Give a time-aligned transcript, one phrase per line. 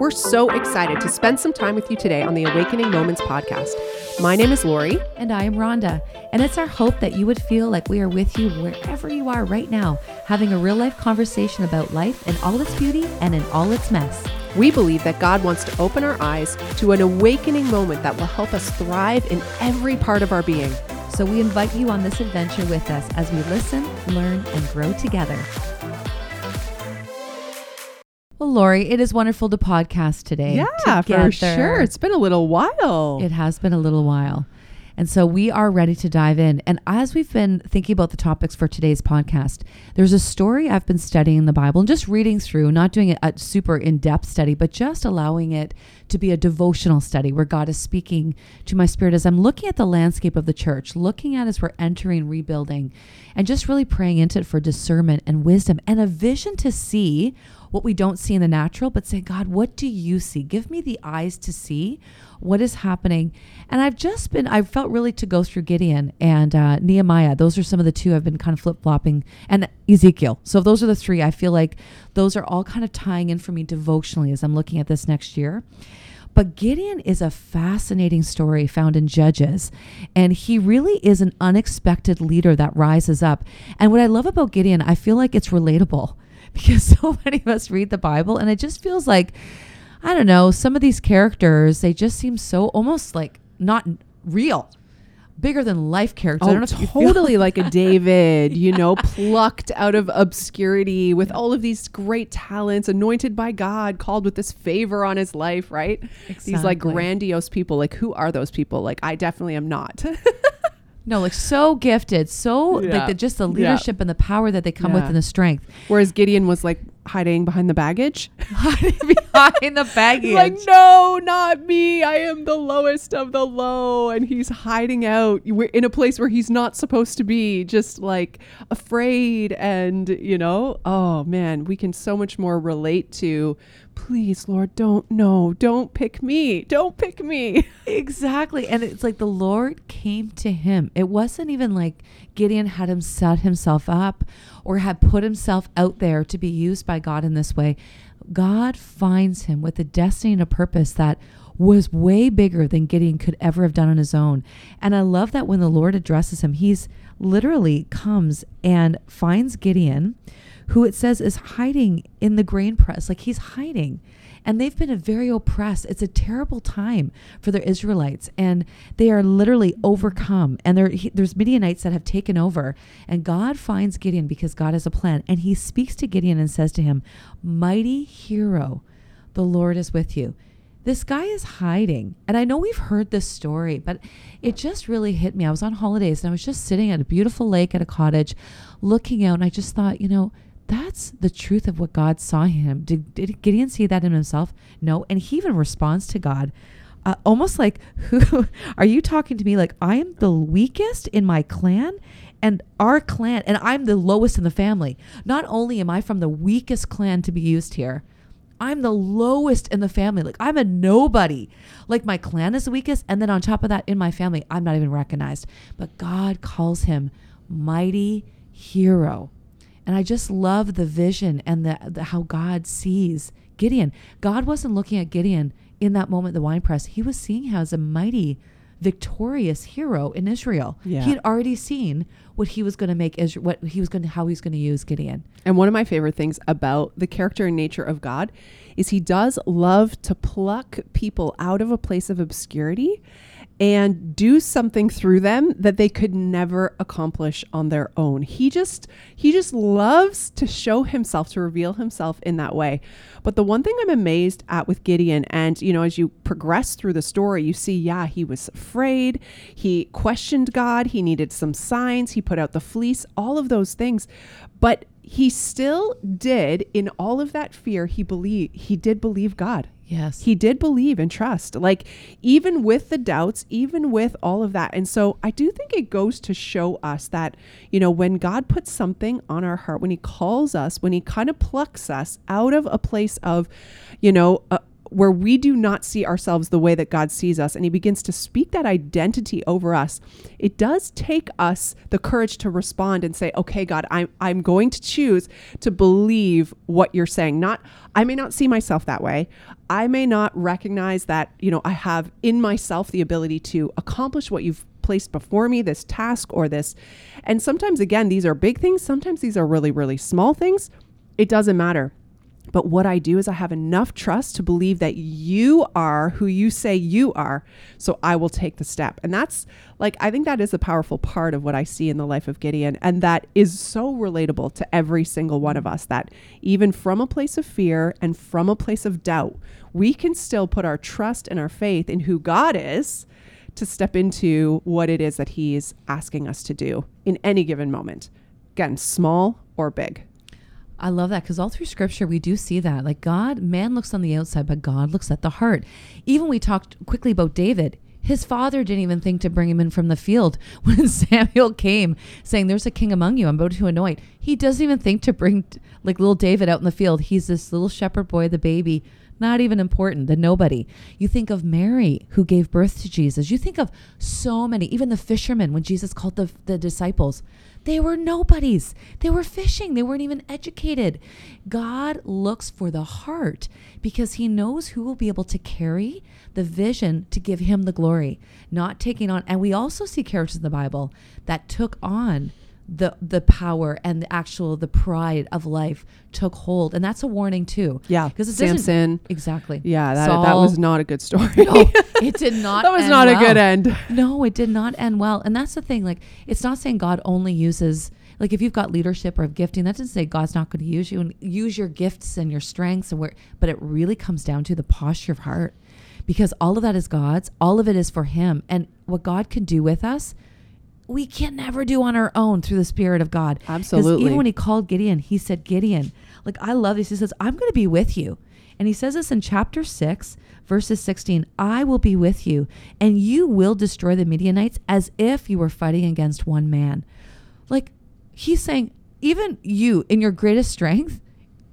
[0.00, 3.74] We're so excited to spend some time with you today on the Awakening Moments podcast.
[4.18, 4.98] My name is Lori.
[5.18, 6.00] And I am Rhonda.
[6.32, 9.28] And it's our hope that you would feel like we are with you wherever you
[9.28, 13.34] are right now, having a real life conversation about life in all its beauty and
[13.34, 14.26] in all its mess.
[14.56, 18.24] We believe that God wants to open our eyes to an awakening moment that will
[18.24, 20.72] help us thrive in every part of our being.
[21.10, 24.94] So we invite you on this adventure with us as we listen, learn, and grow
[24.94, 25.38] together.
[28.40, 30.54] Well, Lori, it is wonderful to podcast today.
[30.54, 31.24] Yeah, together.
[31.24, 31.80] for sure.
[31.82, 33.20] It's been a little while.
[33.22, 34.46] It has been a little while.
[34.96, 36.60] And so we are ready to dive in.
[36.66, 39.60] And as we've been thinking about the topics for today's podcast,
[39.94, 43.14] there's a story I've been studying in the Bible and just reading through, not doing
[43.22, 45.74] a super in depth study, but just allowing it
[46.08, 48.34] to be a devotional study where God is speaking
[48.64, 51.60] to my spirit as I'm looking at the landscape of the church, looking at as
[51.60, 52.90] we're entering rebuilding,
[53.36, 57.34] and just really praying into it for discernment and wisdom and a vision to see
[57.70, 60.42] what we don't see in the natural, but say, God, what do you see?
[60.42, 62.00] Give me the eyes to see
[62.40, 63.32] what is happening.
[63.68, 67.36] And I've just been, I've felt really to go through Gideon and uh, Nehemiah.
[67.36, 70.40] Those are some of the two I've been kind of flip flopping, and Ezekiel.
[70.42, 71.22] So those are the three.
[71.22, 71.76] I feel like
[72.14, 75.06] those are all kind of tying in for me devotionally as I'm looking at this
[75.06, 75.62] next year.
[76.32, 79.72] But Gideon is a fascinating story found in Judges.
[80.14, 83.44] And he really is an unexpected leader that rises up.
[83.78, 86.14] And what I love about Gideon, I feel like it's relatable
[86.54, 89.32] because so many of us read the Bible and it just feels like,
[90.02, 93.86] I don't know, some of these characters, they just seem so almost like not
[94.24, 94.70] real.
[95.38, 96.46] Bigger than life characters.
[96.46, 99.94] I Oh, don't know if you feel totally like a David, you know, plucked out
[99.94, 105.02] of obscurity with all of these great talents, anointed by God, called with this favor
[105.02, 106.02] on his life, right?
[106.44, 107.78] These like grandiose people.
[107.78, 108.82] Like, who are those people?
[108.82, 110.04] Like, I definitely am not.
[111.10, 112.98] No, like so gifted, so Yeah.
[112.98, 113.54] like the, just the Yeah.
[113.54, 115.66] leadership and the power that they come with and the strength.
[115.88, 118.30] Whereas Gideon was like hiding behind the baggage.
[118.52, 118.98] Hiding
[119.32, 120.32] behind the baggage.
[120.34, 122.02] like, no, not me.
[122.04, 124.10] I am the lowest of the low.
[124.10, 127.98] And he's hiding out We're in a place where he's not supposed to be, just
[128.00, 128.38] like
[128.70, 129.52] afraid.
[129.54, 133.56] And, you know, oh man, we can so much more relate to,
[134.06, 136.62] please, Lord, don't, no, don't pick me.
[136.62, 137.68] Don't pick me.
[137.86, 138.68] Exactly.
[138.68, 140.90] And it's like the Lord came to him.
[140.94, 142.02] It wasn't even like
[142.34, 144.24] Gideon had him set himself up
[144.64, 147.76] or had put himself out there to be used by God in this way.
[148.32, 151.18] God finds him with a destiny and a purpose that
[151.58, 154.44] was way bigger than Gideon could ever have done on his own.
[154.80, 156.88] And I love that when the Lord addresses him, he's
[157.18, 160.14] literally comes and finds Gideon,
[160.70, 163.08] who it says is hiding in the grain press.
[163.08, 164.00] Like he's hiding
[164.44, 165.84] and they've been a very oppressed.
[165.86, 168.64] It's a terrible time for the Israelites, and
[168.96, 170.58] they are literally overcome.
[170.64, 172.74] And there, he, there's Midianites that have taken over,
[173.06, 176.50] and God finds Gideon because God has a plan, and He speaks to Gideon and
[176.50, 177.02] says to him,
[177.42, 178.82] "Mighty hero,
[179.34, 180.34] the Lord is with you."
[180.84, 183.98] This guy is hiding, and I know we've heard this story, but
[184.40, 185.44] it just really hit me.
[185.44, 187.86] I was on holidays, and I was just sitting at a beautiful lake at a
[187.86, 188.34] cottage,
[188.80, 190.32] looking out, and I just thought, you know
[190.70, 192.82] that's the truth of what God saw him.
[192.84, 194.54] Did, did Gideon see that in himself?
[194.80, 195.04] No.
[195.10, 196.52] And he even responds to God.
[197.04, 198.46] Uh, almost like, who
[198.78, 199.56] are you talking to me?
[199.56, 201.98] Like, I am the weakest in my clan
[202.40, 204.96] and our clan, and I'm the lowest in the family.
[205.24, 208.04] Not only am I from the weakest clan to be used here,
[208.60, 210.22] I'm the lowest in the family.
[210.22, 211.48] Like, I'm a nobody.
[211.88, 213.04] Like, my clan is the weakest.
[213.08, 215.46] And then on top of that, in my family, I'm not even recognized.
[215.76, 217.10] But God calls him
[217.48, 219.30] mighty hero.
[219.90, 223.92] And I just love the vision and the, the how God sees Gideon.
[224.20, 226.86] God wasn't looking at Gideon in that moment, the wine press.
[226.86, 228.38] He was seeing him as a mighty,
[228.80, 230.78] victorious hero in Israel.
[230.84, 231.02] Yeah.
[231.02, 232.06] He had already seen
[232.36, 234.40] what he was going to make Israel, what he was going to, how he was
[234.40, 235.24] going to use Gideon.
[235.44, 238.30] And one of my favorite things about the character and nature of God
[238.76, 243.02] is he does love to pluck people out of a place of obscurity
[243.60, 248.22] and do something through them that they could never accomplish on their own.
[248.22, 252.80] He just he just loves to show himself to reveal himself in that way.
[253.22, 256.74] But the one thing I'm amazed at with Gideon and you know as you progress
[256.74, 259.20] through the story you see yeah he was afraid,
[259.54, 263.74] he questioned God, he needed some signs, he put out the fleece, all of those
[263.74, 264.08] things.
[264.58, 269.68] But he still did in all of that fear he believed he did believe God.
[269.84, 270.22] Yes.
[270.22, 271.82] He did believe and trust, like
[272.22, 274.70] even with the doubts, even with all of that.
[274.72, 277.36] And so I do think it goes to show us that,
[277.72, 281.00] you know, when God puts something on our heart, when He calls us, when He
[281.00, 283.48] kind of plucks us out of a place of,
[284.00, 284.44] you know,
[284.90, 288.02] where we do not see ourselves the way that God sees us and he begins
[288.02, 290.00] to speak that identity over us,
[290.38, 294.70] it does take us the courage to respond and say, "Okay, God, I'm I'm going
[294.70, 295.28] to choose
[295.60, 297.40] to believe what you're saying.
[297.40, 297.60] Not
[297.94, 299.28] I may not see myself that way.
[299.68, 304.30] I may not recognize that, you know, I have in myself the ability to accomplish
[304.30, 306.74] what you've placed before me, this task or this.
[307.24, 310.70] And sometimes again, these are big things, sometimes these are really really small things.
[311.18, 311.92] It doesn't matter
[312.52, 316.26] but what I do is I have enough trust to believe that you are who
[316.26, 317.44] you say you are.
[317.78, 319.00] So I will take the step.
[319.02, 319.46] And that's
[319.78, 322.28] like, I think that is a powerful part of what I see in the life
[322.28, 322.76] of Gideon.
[322.82, 326.12] And that is so relatable to every single one of us that
[326.42, 329.36] even from a place of fear and from a place of doubt,
[329.72, 333.06] we can still put our trust and our faith in who God is
[333.54, 337.44] to step into what it is that He is asking us to do in any
[337.44, 338.10] given moment.
[338.52, 340.04] Again, small or big.
[340.80, 342.84] I love that because all through scripture we do see that.
[342.84, 345.64] Like God, man looks on the outside, but God looks at the heart.
[346.06, 347.78] Even we talked quickly about David.
[348.00, 351.96] His father didn't even think to bring him in from the field when Samuel came
[352.24, 354.00] saying, There's a king among you, I'm about to anoint.
[354.18, 355.44] He doesn't even think to bring
[355.84, 357.02] like little David out in the field.
[357.02, 358.82] He's this little shepherd boy, the baby,
[359.18, 360.66] not even important, the nobody.
[360.98, 363.30] You think of Mary who gave birth to Jesus.
[363.30, 367.22] You think of so many, even the fishermen when Jesus called the, the disciples.
[367.64, 368.74] They were nobodies.
[369.00, 369.74] They were fishing.
[369.74, 370.98] They weren't even educated.
[371.48, 373.48] God looks for the heart
[373.82, 376.02] because he knows who will be able to carry
[376.34, 378.18] the vision to give him the glory,
[378.50, 379.24] not taking on.
[379.26, 380.92] And we also see characters in the Bible
[381.26, 382.32] that took on
[382.72, 386.72] the the power and the actual the pride of life took hold.
[386.72, 387.80] And that's a warning too.
[387.88, 388.08] Yeah.
[388.08, 389.00] Because it samson.
[389.08, 389.60] Exactly.
[389.64, 391.28] Yeah that, that was not a good story.
[391.40, 391.70] No,
[392.02, 393.16] it did not that was not well.
[393.16, 393.76] a good end.
[393.88, 395.20] No it did not end well.
[395.24, 397.90] And that's the thing like it's not saying god only uses
[398.20, 400.92] like if you've got leadership or gifting that doesn't say god's not going to use
[400.92, 404.44] you and use your gifts and your strengths and where but it really comes down
[404.44, 405.54] to the posture of heart.
[406.06, 408.44] Because all of that is god's all of it is for him.
[408.48, 410.14] And what god can do with us
[410.90, 413.38] we can never do on our own through the Spirit of God.
[413.46, 414.04] Absolutely.
[414.04, 415.92] Even when he called Gideon, he said, Gideon,
[416.24, 416.88] like I love this.
[416.88, 418.18] He says, I'm going to be with you.
[418.58, 420.16] And he says this in chapter 6,
[420.46, 422.48] verses 16 I will be with you,
[422.80, 426.84] and you will destroy the Midianites as if you were fighting against one man.
[427.48, 427.70] Like
[428.12, 431.00] he's saying, even you in your greatest strength,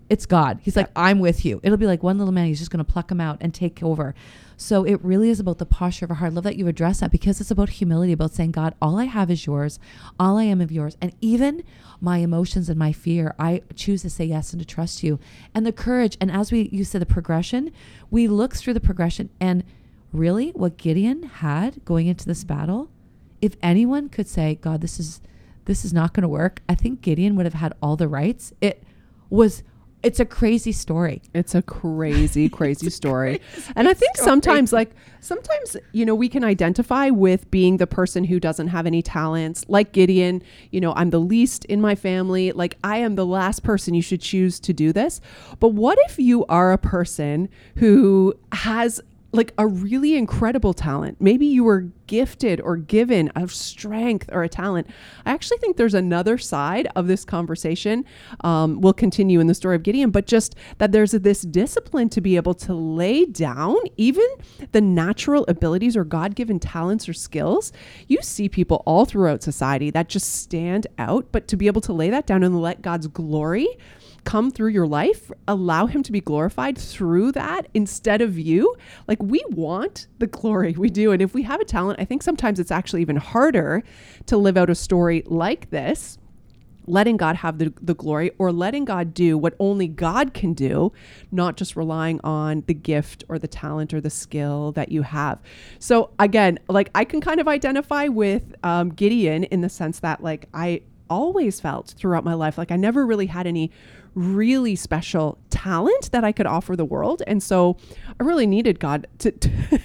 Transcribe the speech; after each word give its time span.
it's 0.09 0.25
God. 0.25 0.61
He's 0.63 0.75
yeah. 0.75 0.81
like, 0.81 0.91
I'm 0.95 1.19
with 1.19 1.45
you. 1.45 1.59
It'll 1.61 1.77
be 1.77 1.85
like 1.85 2.01
one 2.01 2.17
little 2.17 2.33
man. 2.33 2.47
He's 2.47 2.59
just 2.59 2.71
going 2.71 2.83
to 2.83 2.91
pluck 2.91 3.11
him 3.11 3.21
out 3.21 3.37
and 3.39 3.53
take 3.53 3.83
over. 3.83 4.15
So 4.59 4.83
it 4.83 4.99
really 5.03 5.29
is 5.29 5.39
about 5.39 5.59
the 5.59 5.67
posture 5.67 6.05
of 6.05 6.11
our 6.11 6.17
heart. 6.17 6.31
I 6.31 6.35
love 6.35 6.43
that 6.45 6.57
you 6.57 6.67
address 6.67 6.99
that 6.99 7.11
because 7.11 7.39
it's 7.39 7.51
about 7.51 7.69
humility, 7.69 8.11
about 8.11 8.33
saying, 8.33 8.51
God, 8.51 8.73
all 8.81 8.97
I 8.97 9.05
have 9.05 9.29
is 9.29 9.45
yours. 9.45 9.77
All 10.19 10.37
I 10.37 10.45
am 10.45 10.61
of 10.61 10.71
yours. 10.71 10.97
And 10.99 11.13
even 11.21 11.63
my 12.01 12.17
emotions 12.17 12.67
and 12.67 12.77
my 12.79 12.91
fear, 12.91 13.35
I 13.37 13.61
choose 13.75 14.01
to 14.01 14.09
say 14.09 14.25
yes 14.25 14.53
and 14.53 14.59
to 14.59 14.65
trust 14.65 15.03
you. 15.03 15.19
And 15.53 15.63
the 15.63 15.71
courage. 15.71 16.17
And 16.19 16.31
as 16.31 16.51
we, 16.51 16.69
you 16.71 16.83
said, 16.83 17.01
the 17.01 17.05
progression, 17.05 17.71
we 18.09 18.27
look 18.27 18.55
through 18.55 18.73
the 18.73 18.79
progression 18.79 19.29
and 19.39 19.63
really 20.11 20.49
what 20.49 20.77
Gideon 20.77 21.23
had 21.23 21.85
going 21.85 22.07
into 22.07 22.25
this 22.25 22.43
battle, 22.43 22.89
if 23.41 23.55
anyone 23.61 24.09
could 24.09 24.27
say, 24.27 24.55
God, 24.55 24.81
this 24.81 24.99
is, 24.99 25.21
this 25.65 25.85
is 25.85 25.93
not 25.93 26.13
going 26.13 26.23
to 26.23 26.27
work. 26.27 26.61
I 26.67 26.73
think 26.73 27.01
Gideon 27.01 27.35
would 27.35 27.45
have 27.45 27.53
had 27.53 27.73
all 27.79 27.95
the 27.95 28.07
rights. 28.07 28.53
It 28.59 28.81
was 29.29 29.61
it's 30.03 30.19
a 30.19 30.25
crazy 30.25 30.71
story. 30.71 31.21
It's 31.33 31.55
a 31.55 31.61
crazy, 31.61 32.49
crazy 32.57 32.89
story. 32.89 33.39
Crazy 33.39 33.71
and 33.75 33.87
I 33.87 33.93
think 33.93 34.15
story. 34.15 34.25
sometimes, 34.29 34.71
like, 34.71 34.91
sometimes, 35.21 35.75
you 35.91 36.05
know, 36.05 36.15
we 36.15 36.29
can 36.29 36.43
identify 36.43 37.09
with 37.09 37.49
being 37.51 37.77
the 37.77 37.87
person 37.87 38.23
who 38.23 38.39
doesn't 38.39 38.67
have 38.67 38.85
any 38.85 39.01
talents. 39.01 39.65
Like 39.67 39.91
Gideon, 39.91 40.43
you 40.71 40.79
know, 40.79 40.93
I'm 40.95 41.09
the 41.09 41.19
least 41.19 41.65
in 41.65 41.81
my 41.81 41.95
family. 41.95 42.51
Like, 42.51 42.77
I 42.83 42.97
am 42.97 43.15
the 43.15 43.25
last 43.25 43.63
person 43.63 43.93
you 43.93 44.01
should 44.01 44.21
choose 44.21 44.59
to 44.61 44.73
do 44.73 44.93
this. 44.93 45.19
But 45.59 45.69
what 45.69 45.97
if 46.05 46.19
you 46.19 46.45
are 46.45 46.71
a 46.71 46.77
person 46.77 47.49
who 47.75 48.35
has 48.51 49.01
like 49.33 49.53
a 49.57 49.67
really 49.67 50.15
incredible 50.15 50.73
talent. 50.73 51.17
Maybe 51.19 51.45
you 51.45 51.63
were 51.63 51.87
gifted 52.07 52.61
or 52.61 52.77
given 52.77 53.31
a 53.35 53.47
strength 53.49 54.29
or 54.31 54.43
a 54.43 54.49
talent. 54.49 54.87
I 55.25 55.31
actually 55.31 55.57
think 55.57 55.75
there's 55.75 55.93
another 55.93 56.37
side 56.37 56.87
of 56.95 57.07
this 57.07 57.25
conversation. 57.25 58.05
Um, 58.41 58.79
we'll 58.79 58.93
continue 58.93 59.39
in 59.39 59.47
the 59.47 59.53
story 59.53 59.75
of 59.75 59.83
Gideon, 59.83 60.11
but 60.11 60.25
just 60.25 60.55
that 60.77 60.93
there's 60.93 61.11
this 61.11 61.41
discipline 61.41 62.09
to 62.09 62.21
be 62.21 62.37
able 62.37 62.53
to 62.55 62.73
lay 62.73 63.25
down 63.25 63.75
even 63.97 64.25
the 64.71 64.81
natural 64.81 65.43
abilities 65.47 65.97
or 65.97 66.05
God 66.05 66.35
given 66.35 66.59
talents 66.59 67.09
or 67.09 67.13
skills. 67.13 67.73
You 68.07 68.19
see 68.21 68.47
people 68.47 68.81
all 68.85 69.05
throughout 69.05 69.43
society 69.43 69.89
that 69.91 70.07
just 70.07 70.35
stand 70.35 70.87
out, 70.97 71.27
but 71.31 71.47
to 71.49 71.57
be 71.57 71.67
able 71.67 71.81
to 71.81 71.93
lay 71.93 72.09
that 72.09 72.27
down 72.27 72.43
and 72.43 72.61
let 72.61 72.81
God's 72.81 73.07
glory 73.07 73.67
come 74.27 74.51
through 74.51 74.67
your 74.67 74.85
life, 74.85 75.31
allow 75.47 75.85
him 75.85 76.03
to 76.03 76.11
be 76.11 76.19
glorified 76.19 76.77
through 76.77 77.31
that 77.31 77.65
instead 77.73 78.21
of 78.21 78.37
you. 78.37 78.75
Like 79.07 79.23
we 79.23 79.41
want 79.51 80.07
the 80.19 80.27
glory, 80.27 80.75
we 80.77 80.89
do. 80.89 81.13
And 81.13 81.21
if 81.21 81.33
we 81.33 81.43
have 81.43 81.61
a 81.61 81.65
talent, 81.65 82.01
I 82.01 82.03
think 82.03 82.21
sometimes 82.21 82.59
it's 82.59 82.69
actually 82.69 83.01
even 83.01 83.15
harder 83.15 83.83
to 84.25 84.35
live 84.35 84.57
out 84.57 84.69
a 84.69 84.75
story 84.75 85.23
like 85.25 85.69
this 85.69 86.17
letting 86.89 87.17
God 87.17 87.35
have 87.35 87.57
the, 87.57 87.73
the 87.81 87.93
glory 87.93 88.31
or 88.37 88.51
letting 88.53 88.85
God 88.85 89.13
do 89.13 89.37
what 89.37 89.55
only 89.59 89.89
God 89.89 90.33
can 90.33 90.53
do, 90.53 90.93
not 91.33 91.57
just 91.57 91.75
relying 91.75 92.21
on 92.23 92.63
the 92.67 92.73
gift 92.73 93.25
or 93.27 93.37
the 93.37 93.47
talent 93.47 93.93
or 93.93 93.99
the 93.99 94.09
skill 94.09 94.71
that 94.71 94.89
you 94.89 95.01
have. 95.01 95.39
So, 95.79 96.11
again, 96.17 96.59
like 96.69 96.89
I 96.95 97.03
can 97.03 97.19
kind 97.19 97.41
of 97.41 97.47
identify 97.49 98.07
with 98.07 98.55
um, 98.63 98.89
Gideon 98.89 99.43
in 99.43 99.59
the 99.59 99.67
sense 99.67 99.99
that, 99.99 100.23
like, 100.23 100.47
I 100.53 100.81
always 101.09 101.59
felt 101.59 101.93
throughout 101.97 102.23
my 102.23 102.33
life 102.33 102.57
like 102.57 102.71
I 102.71 102.75
never 102.75 103.05
really 103.05 103.27
had 103.27 103.47
any 103.47 103.71
really 104.17 104.75
special 104.75 105.37
talent 105.51 106.11
that 106.11 106.23
I 106.23 106.31
could 106.31 106.47
offer 106.47 106.75
the 106.75 106.83
world. 106.83 107.21
And 107.27 107.41
so 107.41 107.77
I 108.19 108.23
really 108.23 108.47
needed 108.47 108.79
God 108.79 109.05
to, 109.19 109.31
to, 109.31 109.79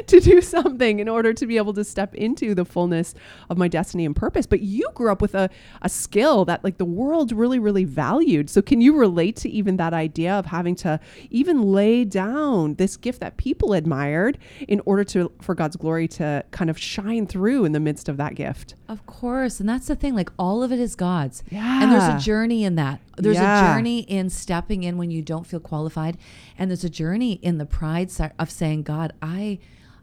to, 0.06 0.20
do 0.20 0.40
something 0.40 1.00
in 1.00 1.08
order 1.08 1.32
to 1.34 1.46
be 1.46 1.56
able 1.56 1.72
to 1.74 1.82
step 1.82 2.14
into 2.14 2.54
the 2.54 2.64
fullness 2.64 3.14
of 3.50 3.58
my 3.58 3.66
destiny 3.66 4.04
and 4.04 4.14
purpose. 4.14 4.46
But 4.46 4.60
you 4.60 4.88
grew 4.94 5.10
up 5.10 5.20
with 5.20 5.34
a, 5.34 5.50
a 5.82 5.88
skill 5.88 6.44
that 6.44 6.62
like 6.62 6.78
the 6.78 6.84
world 6.84 7.32
really, 7.32 7.58
really 7.58 7.84
valued. 7.84 8.48
So 8.48 8.62
can 8.62 8.80
you 8.80 8.96
relate 8.96 9.34
to 9.36 9.48
even 9.48 9.76
that 9.78 9.92
idea 9.92 10.34
of 10.34 10.46
having 10.46 10.76
to 10.76 11.00
even 11.30 11.62
lay 11.62 12.04
down 12.04 12.74
this 12.74 12.96
gift 12.96 13.20
that 13.20 13.38
people 13.38 13.72
admired 13.72 14.38
in 14.68 14.80
order 14.86 15.02
to 15.04 15.32
for 15.40 15.56
God's 15.56 15.76
glory 15.76 16.06
to 16.08 16.44
kind 16.52 16.70
of 16.70 16.78
shine 16.78 17.26
through 17.26 17.64
in 17.64 17.72
the 17.72 17.80
midst 17.80 18.08
of 18.08 18.18
that 18.18 18.36
gift? 18.36 18.76
Of 18.88 19.04
course. 19.04 19.60
And 19.60 19.68
that's 19.68 19.86
the 19.86 19.94
thing, 19.94 20.14
like 20.14 20.30
all 20.38 20.62
of 20.62 20.72
it 20.72 20.78
is 20.78 20.94
God's. 20.94 21.44
Yeah. 21.50 21.82
And 21.82 21.92
there's 21.92 22.22
a 22.22 22.24
journey 22.24 22.64
in 22.64 22.76
that. 22.76 23.00
There's 23.18 23.36
yeah. 23.36 23.72
a 23.72 23.74
journey 23.74 24.00
in 24.00 24.30
stepping 24.30 24.82
in 24.82 24.96
when 24.96 25.10
you 25.10 25.20
don't 25.20 25.46
feel 25.46 25.60
qualified, 25.60 26.16
and 26.56 26.70
there's 26.70 26.84
a 26.84 26.90
journey 26.90 27.32
in 27.34 27.58
the 27.58 27.66
pride 27.66 28.10
of 28.38 28.50
saying, 28.50 28.84
"God, 28.84 29.12
I, 29.20 29.58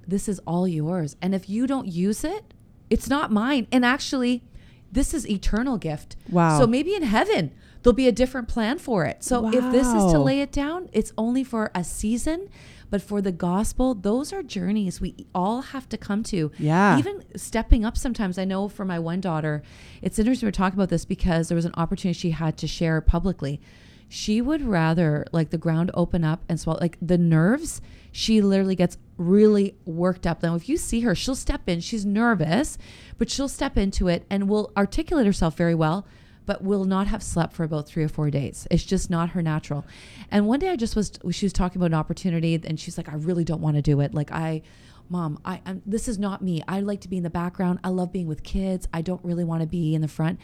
this 0.07 0.29
is 0.29 0.39
all 0.45 0.67
yours." 0.67 1.15
And 1.21 1.33
if 1.33 1.49
you 1.49 1.65
don't 1.65 1.87
use 1.87 2.23
it, 2.23 2.53
it's 2.89 3.09
not 3.09 3.31
mine. 3.31 3.67
And 3.71 3.83
actually, 3.83 4.43
this 4.91 5.13
is 5.13 5.27
eternal 5.27 5.77
gift. 5.77 6.15
Wow. 6.29 6.59
So 6.59 6.67
maybe 6.67 6.93
in 6.93 7.03
heaven, 7.03 7.51
there'll 7.81 7.95
be 7.95 8.07
a 8.07 8.11
different 8.11 8.47
plan 8.47 8.77
for 8.77 9.05
it. 9.05 9.23
So 9.23 9.47
if 9.47 9.71
this 9.71 9.87
is 9.87 10.11
to 10.11 10.19
lay 10.19 10.41
it 10.41 10.51
down, 10.51 10.89
it's 10.93 11.11
only 11.17 11.43
for 11.43 11.71
a 11.73 11.83
season. 11.83 12.49
But 12.89 13.01
for 13.01 13.21
the 13.21 13.31
gospel, 13.31 13.93
those 13.95 14.31
are 14.31 14.43
journeys 14.43 15.01
we 15.01 15.15
all 15.33 15.61
have 15.61 15.89
to 15.89 15.97
come 15.97 16.23
to. 16.23 16.51
Yeah. 16.57 16.97
Even 16.97 17.23
stepping 17.35 17.85
up 17.85 17.97
sometimes. 17.97 18.37
I 18.37 18.45
know 18.45 18.67
for 18.69 18.85
my 18.85 18.99
one 18.99 19.21
daughter, 19.21 19.63
it's 20.01 20.19
interesting 20.19 20.47
we're 20.47 20.51
talking 20.51 20.77
about 20.77 20.89
this 20.89 21.05
because 21.05 21.47
there 21.47 21.55
was 21.55 21.65
an 21.65 21.73
opportunity 21.75 22.17
she 22.17 22.31
had 22.31 22.57
to 22.57 22.67
share 22.67 23.01
publicly. 23.01 23.59
She 24.07 24.39
would 24.39 24.61
rather 24.61 25.25
like 25.31 25.49
the 25.49 25.57
ground 25.57 25.91
open 25.93 26.23
up 26.23 26.43
and 26.47 26.59
swallow 26.59 26.79
like 26.79 26.97
the 27.01 27.17
nerves. 27.17 27.81
She 28.11 28.41
literally 28.41 28.75
gets 28.75 28.97
really 29.17 29.75
worked 29.85 30.27
up. 30.27 30.43
Now, 30.43 30.55
if 30.55 30.69
you 30.69 30.77
see 30.77 31.01
her, 31.01 31.15
she'll 31.15 31.35
step 31.35 31.67
in. 31.67 31.79
She's 31.81 32.05
nervous, 32.05 32.77
but 33.17 33.29
she'll 33.29 33.49
step 33.49 33.77
into 33.77 34.07
it 34.07 34.25
and 34.29 34.47
will 34.47 34.71
articulate 34.77 35.25
herself 35.25 35.57
very 35.57 35.75
well 35.75 36.05
but 36.45 36.63
will 36.63 36.85
not 36.85 37.07
have 37.07 37.23
slept 37.23 37.53
for 37.53 37.63
about 37.63 37.87
three 37.87 38.03
or 38.03 38.07
four 38.07 38.29
days. 38.29 38.67
It's 38.69 38.83
just 38.83 39.09
not 39.09 39.29
her 39.29 39.41
natural. 39.41 39.85
And 40.31 40.47
one 40.47 40.59
day 40.59 40.69
I 40.69 40.75
just 40.75 40.95
was, 40.95 41.11
she 41.31 41.45
was 41.45 41.53
talking 41.53 41.79
about 41.79 41.87
an 41.87 41.95
opportunity 41.95 42.59
and 42.63 42.79
she's 42.79 42.97
like, 42.97 43.09
I 43.09 43.15
really 43.15 43.43
don't 43.43 43.61
want 43.61 43.75
to 43.75 43.81
do 43.81 43.99
it. 44.01 44.13
Like 44.13 44.31
I, 44.31 44.61
mom, 45.09 45.39
I, 45.45 45.61
I'm, 45.65 45.81
this 45.85 46.07
is 46.07 46.17
not 46.17 46.41
me. 46.41 46.63
I 46.67 46.79
like 46.79 47.01
to 47.01 47.09
be 47.09 47.17
in 47.17 47.23
the 47.23 47.29
background. 47.29 47.79
I 47.83 47.89
love 47.89 48.11
being 48.11 48.27
with 48.27 48.43
kids. 48.43 48.87
I 48.93 49.01
don't 49.01 49.23
really 49.23 49.43
want 49.43 49.61
to 49.61 49.67
be 49.67 49.95
in 49.95 50.01
the 50.01 50.07
front. 50.07 50.39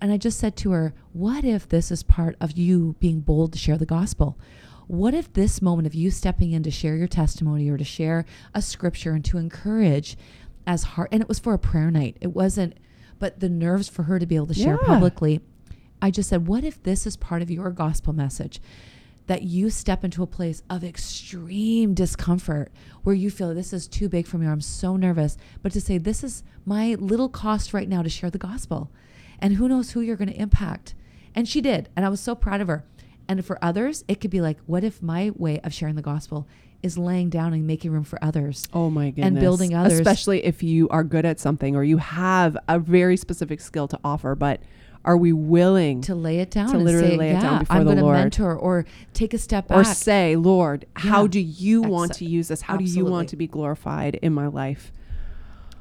And 0.00 0.12
I 0.12 0.16
just 0.16 0.38
said 0.38 0.56
to 0.58 0.72
her, 0.72 0.94
what 1.12 1.44
if 1.44 1.68
this 1.68 1.90
is 1.90 2.02
part 2.02 2.36
of 2.40 2.58
you 2.58 2.96
being 3.00 3.20
bold 3.20 3.52
to 3.52 3.58
share 3.58 3.78
the 3.78 3.86
gospel? 3.86 4.38
What 4.88 5.14
if 5.14 5.32
this 5.32 5.60
moment 5.60 5.86
of 5.86 5.94
you 5.94 6.12
stepping 6.12 6.52
in 6.52 6.62
to 6.62 6.70
share 6.70 6.96
your 6.96 7.08
testimony 7.08 7.68
or 7.68 7.76
to 7.76 7.84
share 7.84 8.24
a 8.54 8.62
scripture 8.62 9.12
and 9.12 9.24
to 9.24 9.38
encourage 9.38 10.16
as 10.66 10.82
hard, 10.82 11.08
and 11.12 11.22
it 11.22 11.28
was 11.28 11.38
for 11.38 11.54
a 11.54 11.58
prayer 11.58 11.90
night. 11.90 12.16
It 12.20 12.28
wasn't, 12.28 12.74
but 13.18 13.40
the 13.40 13.48
nerves 13.48 13.88
for 13.88 14.04
her 14.04 14.18
to 14.18 14.26
be 14.26 14.36
able 14.36 14.46
to 14.48 14.54
share 14.54 14.78
Yeah. 14.80 14.86
publicly. 14.86 15.40
I 16.02 16.10
just 16.10 16.28
said, 16.28 16.46
what 16.46 16.64
if 16.64 16.82
this 16.82 17.06
is 17.06 17.16
part 17.16 17.42
of 17.42 17.50
your 17.50 17.70
gospel 17.70 18.12
message? 18.12 18.60
That 19.26 19.42
you 19.42 19.70
step 19.70 20.04
into 20.04 20.22
a 20.22 20.26
place 20.26 20.62
of 20.70 20.84
extreme 20.84 21.94
discomfort 21.94 22.70
where 23.02 23.14
you 23.14 23.30
feel 23.30 23.52
this 23.54 23.72
is 23.72 23.88
too 23.88 24.08
big 24.08 24.26
for 24.26 24.38
me 24.38 24.46
or 24.46 24.52
I'm 24.52 24.60
so 24.60 24.96
nervous, 24.96 25.36
but 25.62 25.72
to 25.72 25.80
say, 25.80 25.98
this 25.98 26.22
is 26.22 26.44
my 26.64 26.94
little 26.98 27.28
cost 27.28 27.72
right 27.74 27.88
now 27.88 28.02
to 28.02 28.08
share 28.08 28.30
the 28.30 28.38
gospel. 28.38 28.90
And 29.40 29.54
who 29.54 29.68
knows 29.68 29.90
who 29.90 30.00
you're 30.00 30.16
going 30.16 30.28
to 30.30 30.40
impact. 30.40 30.94
And 31.34 31.48
she 31.48 31.60
did. 31.60 31.88
And 31.96 32.06
I 32.06 32.08
was 32.08 32.20
so 32.20 32.34
proud 32.34 32.60
of 32.60 32.68
her. 32.68 32.84
And 33.28 33.44
for 33.44 33.58
others, 33.62 34.04
it 34.06 34.20
could 34.20 34.30
be 34.30 34.40
like, 34.40 34.58
what 34.66 34.84
if 34.84 35.02
my 35.02 35.32
way 35.34 35.58
of 35.60 35.74
sharing 35.74 35.96
the 35.96 36.02
gospel 36.02 36.46
is 36.82 36.96
laying 36.98 37.30
down 37.30 37.52
and 37.52 37.66
making 37.66 37.90
room 37.90 38.04
for 38.04 38.22
others? 38.22 38.66
Oh 38.72 38.90
my 38.90 39.10
goodness. 39.10 39.26
And 39.26 39.40
building 39.40 39.74
others. 39.74 39.98
Especially 39.98 40.44
if 40.44 40.62
you 40.62 40.88
are 40.90 41.04
good 41.04 41.24
at 41.24 41.40
something 41.40 41.74
or 41.76 41.84
you 41.84 41.98
have 41.98 42.56
a 42.68 42.78
very 42.78 43.16
specific 43.16 43.60
skill 43.60 43.88
to 43.88 43.98
offer, 44.04 44.34
but 44.34 44.60
are 45.04 45.16
we 45.16 45.32
willing 45.32 46.00
to 46.02 46.16
lay 46.16 46.38
it 46.40 46.50
down 46.50 46.70
To 46.72 46.78
literally 46.78 47.10
say, 47.10 47.16
lay 47.16 47.30
it 47.30 47.40
down 47.40 47.52
yeah, 47.52 47.58
before 47.60 47.76
I'm 47.76 47.84
the 47.84 47.94
Lord. 47.94 48.16
mentor 48.16 48.56
or 48.56 48.84
take 49.14 49.32
a 49.34 49.38
step 49.38 49.68
back. 49.68 49.78
or 49.78 49.84
say, 49.84 50.34
Lord, 50.34 50.84
how 50.94 51.28
do 51.28 51.38
you 51.38 51.82
want 51.82 52.14
to 52.14 52.24
use 52.24 52.48
this? 52.48 52.62
How 52.62 52.76
do 52.76 52.84
you 52.84 53.04
want 53.04 53.28
to 53.28 53.36
be 53.36 53.46
glorified 53.46 54.16
in 54.16 54.32
my 54.32 54.48
life? 54.48 54.92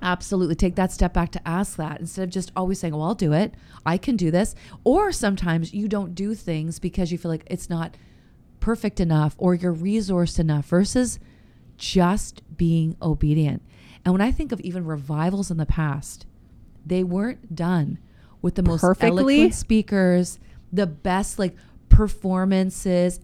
Absolutely. 0.02 0.54
Take 0.54 0.76
that 0.76 0.92
step 0.92 1.14
back 1.14 1.32
to 1.32 1.48
ask 1.48 1.78
that 1.78 2.00
instead 2.00 2.26
of 2.26 2.30
just 2.30 2.52
always 2.56 2.80
saying, 2.80 2.94
well, 2.94 3.08
I'll 3.08 3.16
do 3.16 3.34
it. 3.34 3.56
I 3.86 3.98
can 3.98 4.16
do 4.16 4.30
this. 4.30 4.54
Or 4.84 5.12
sometimes 5.12 5.74
you 5.74 5.88
don't 5.88 6.14
do 6.14 6.36
things 6.36 6.78
because 6.78 7.12
you 7.12 7.18
feel 7.18 7.32
like 7.32 7.44
it's 7.48 7.70
not 7.70 7.96
perfect 8.66 9.00
enough 9.00 9.36
or 9.38 9.54
you're 9.54 9.76
resourced 9.76 10.40
enough 10.40 10.66
versus 10.66 11.20
just 11.78 12.42
being 12.58 12.98
obedient. 13.00 13.62
And 14.04 14.12
when 14.12 14.22
I 14.22 14.32
think 14.32 14.52
of 14.52 14.60
even 14.62 14.86
revivals 14.86 15.52
in 15.52 15.58
the 15.58 15.68
past, 15.68 16.26
they 16.84 17.04
weren't 17.04 17.56
done 17.56 18.00
with 18.42 18.56
the 18.56 18.64
most 18.64 18.82
Perfectly? 18.82 19.36
eloquent 19.36 19.54
speakers, 19.54 20.40
the 20.74 20.88
best 20.88 21.38
like 21.38 21.56
performances. 21.90 23.20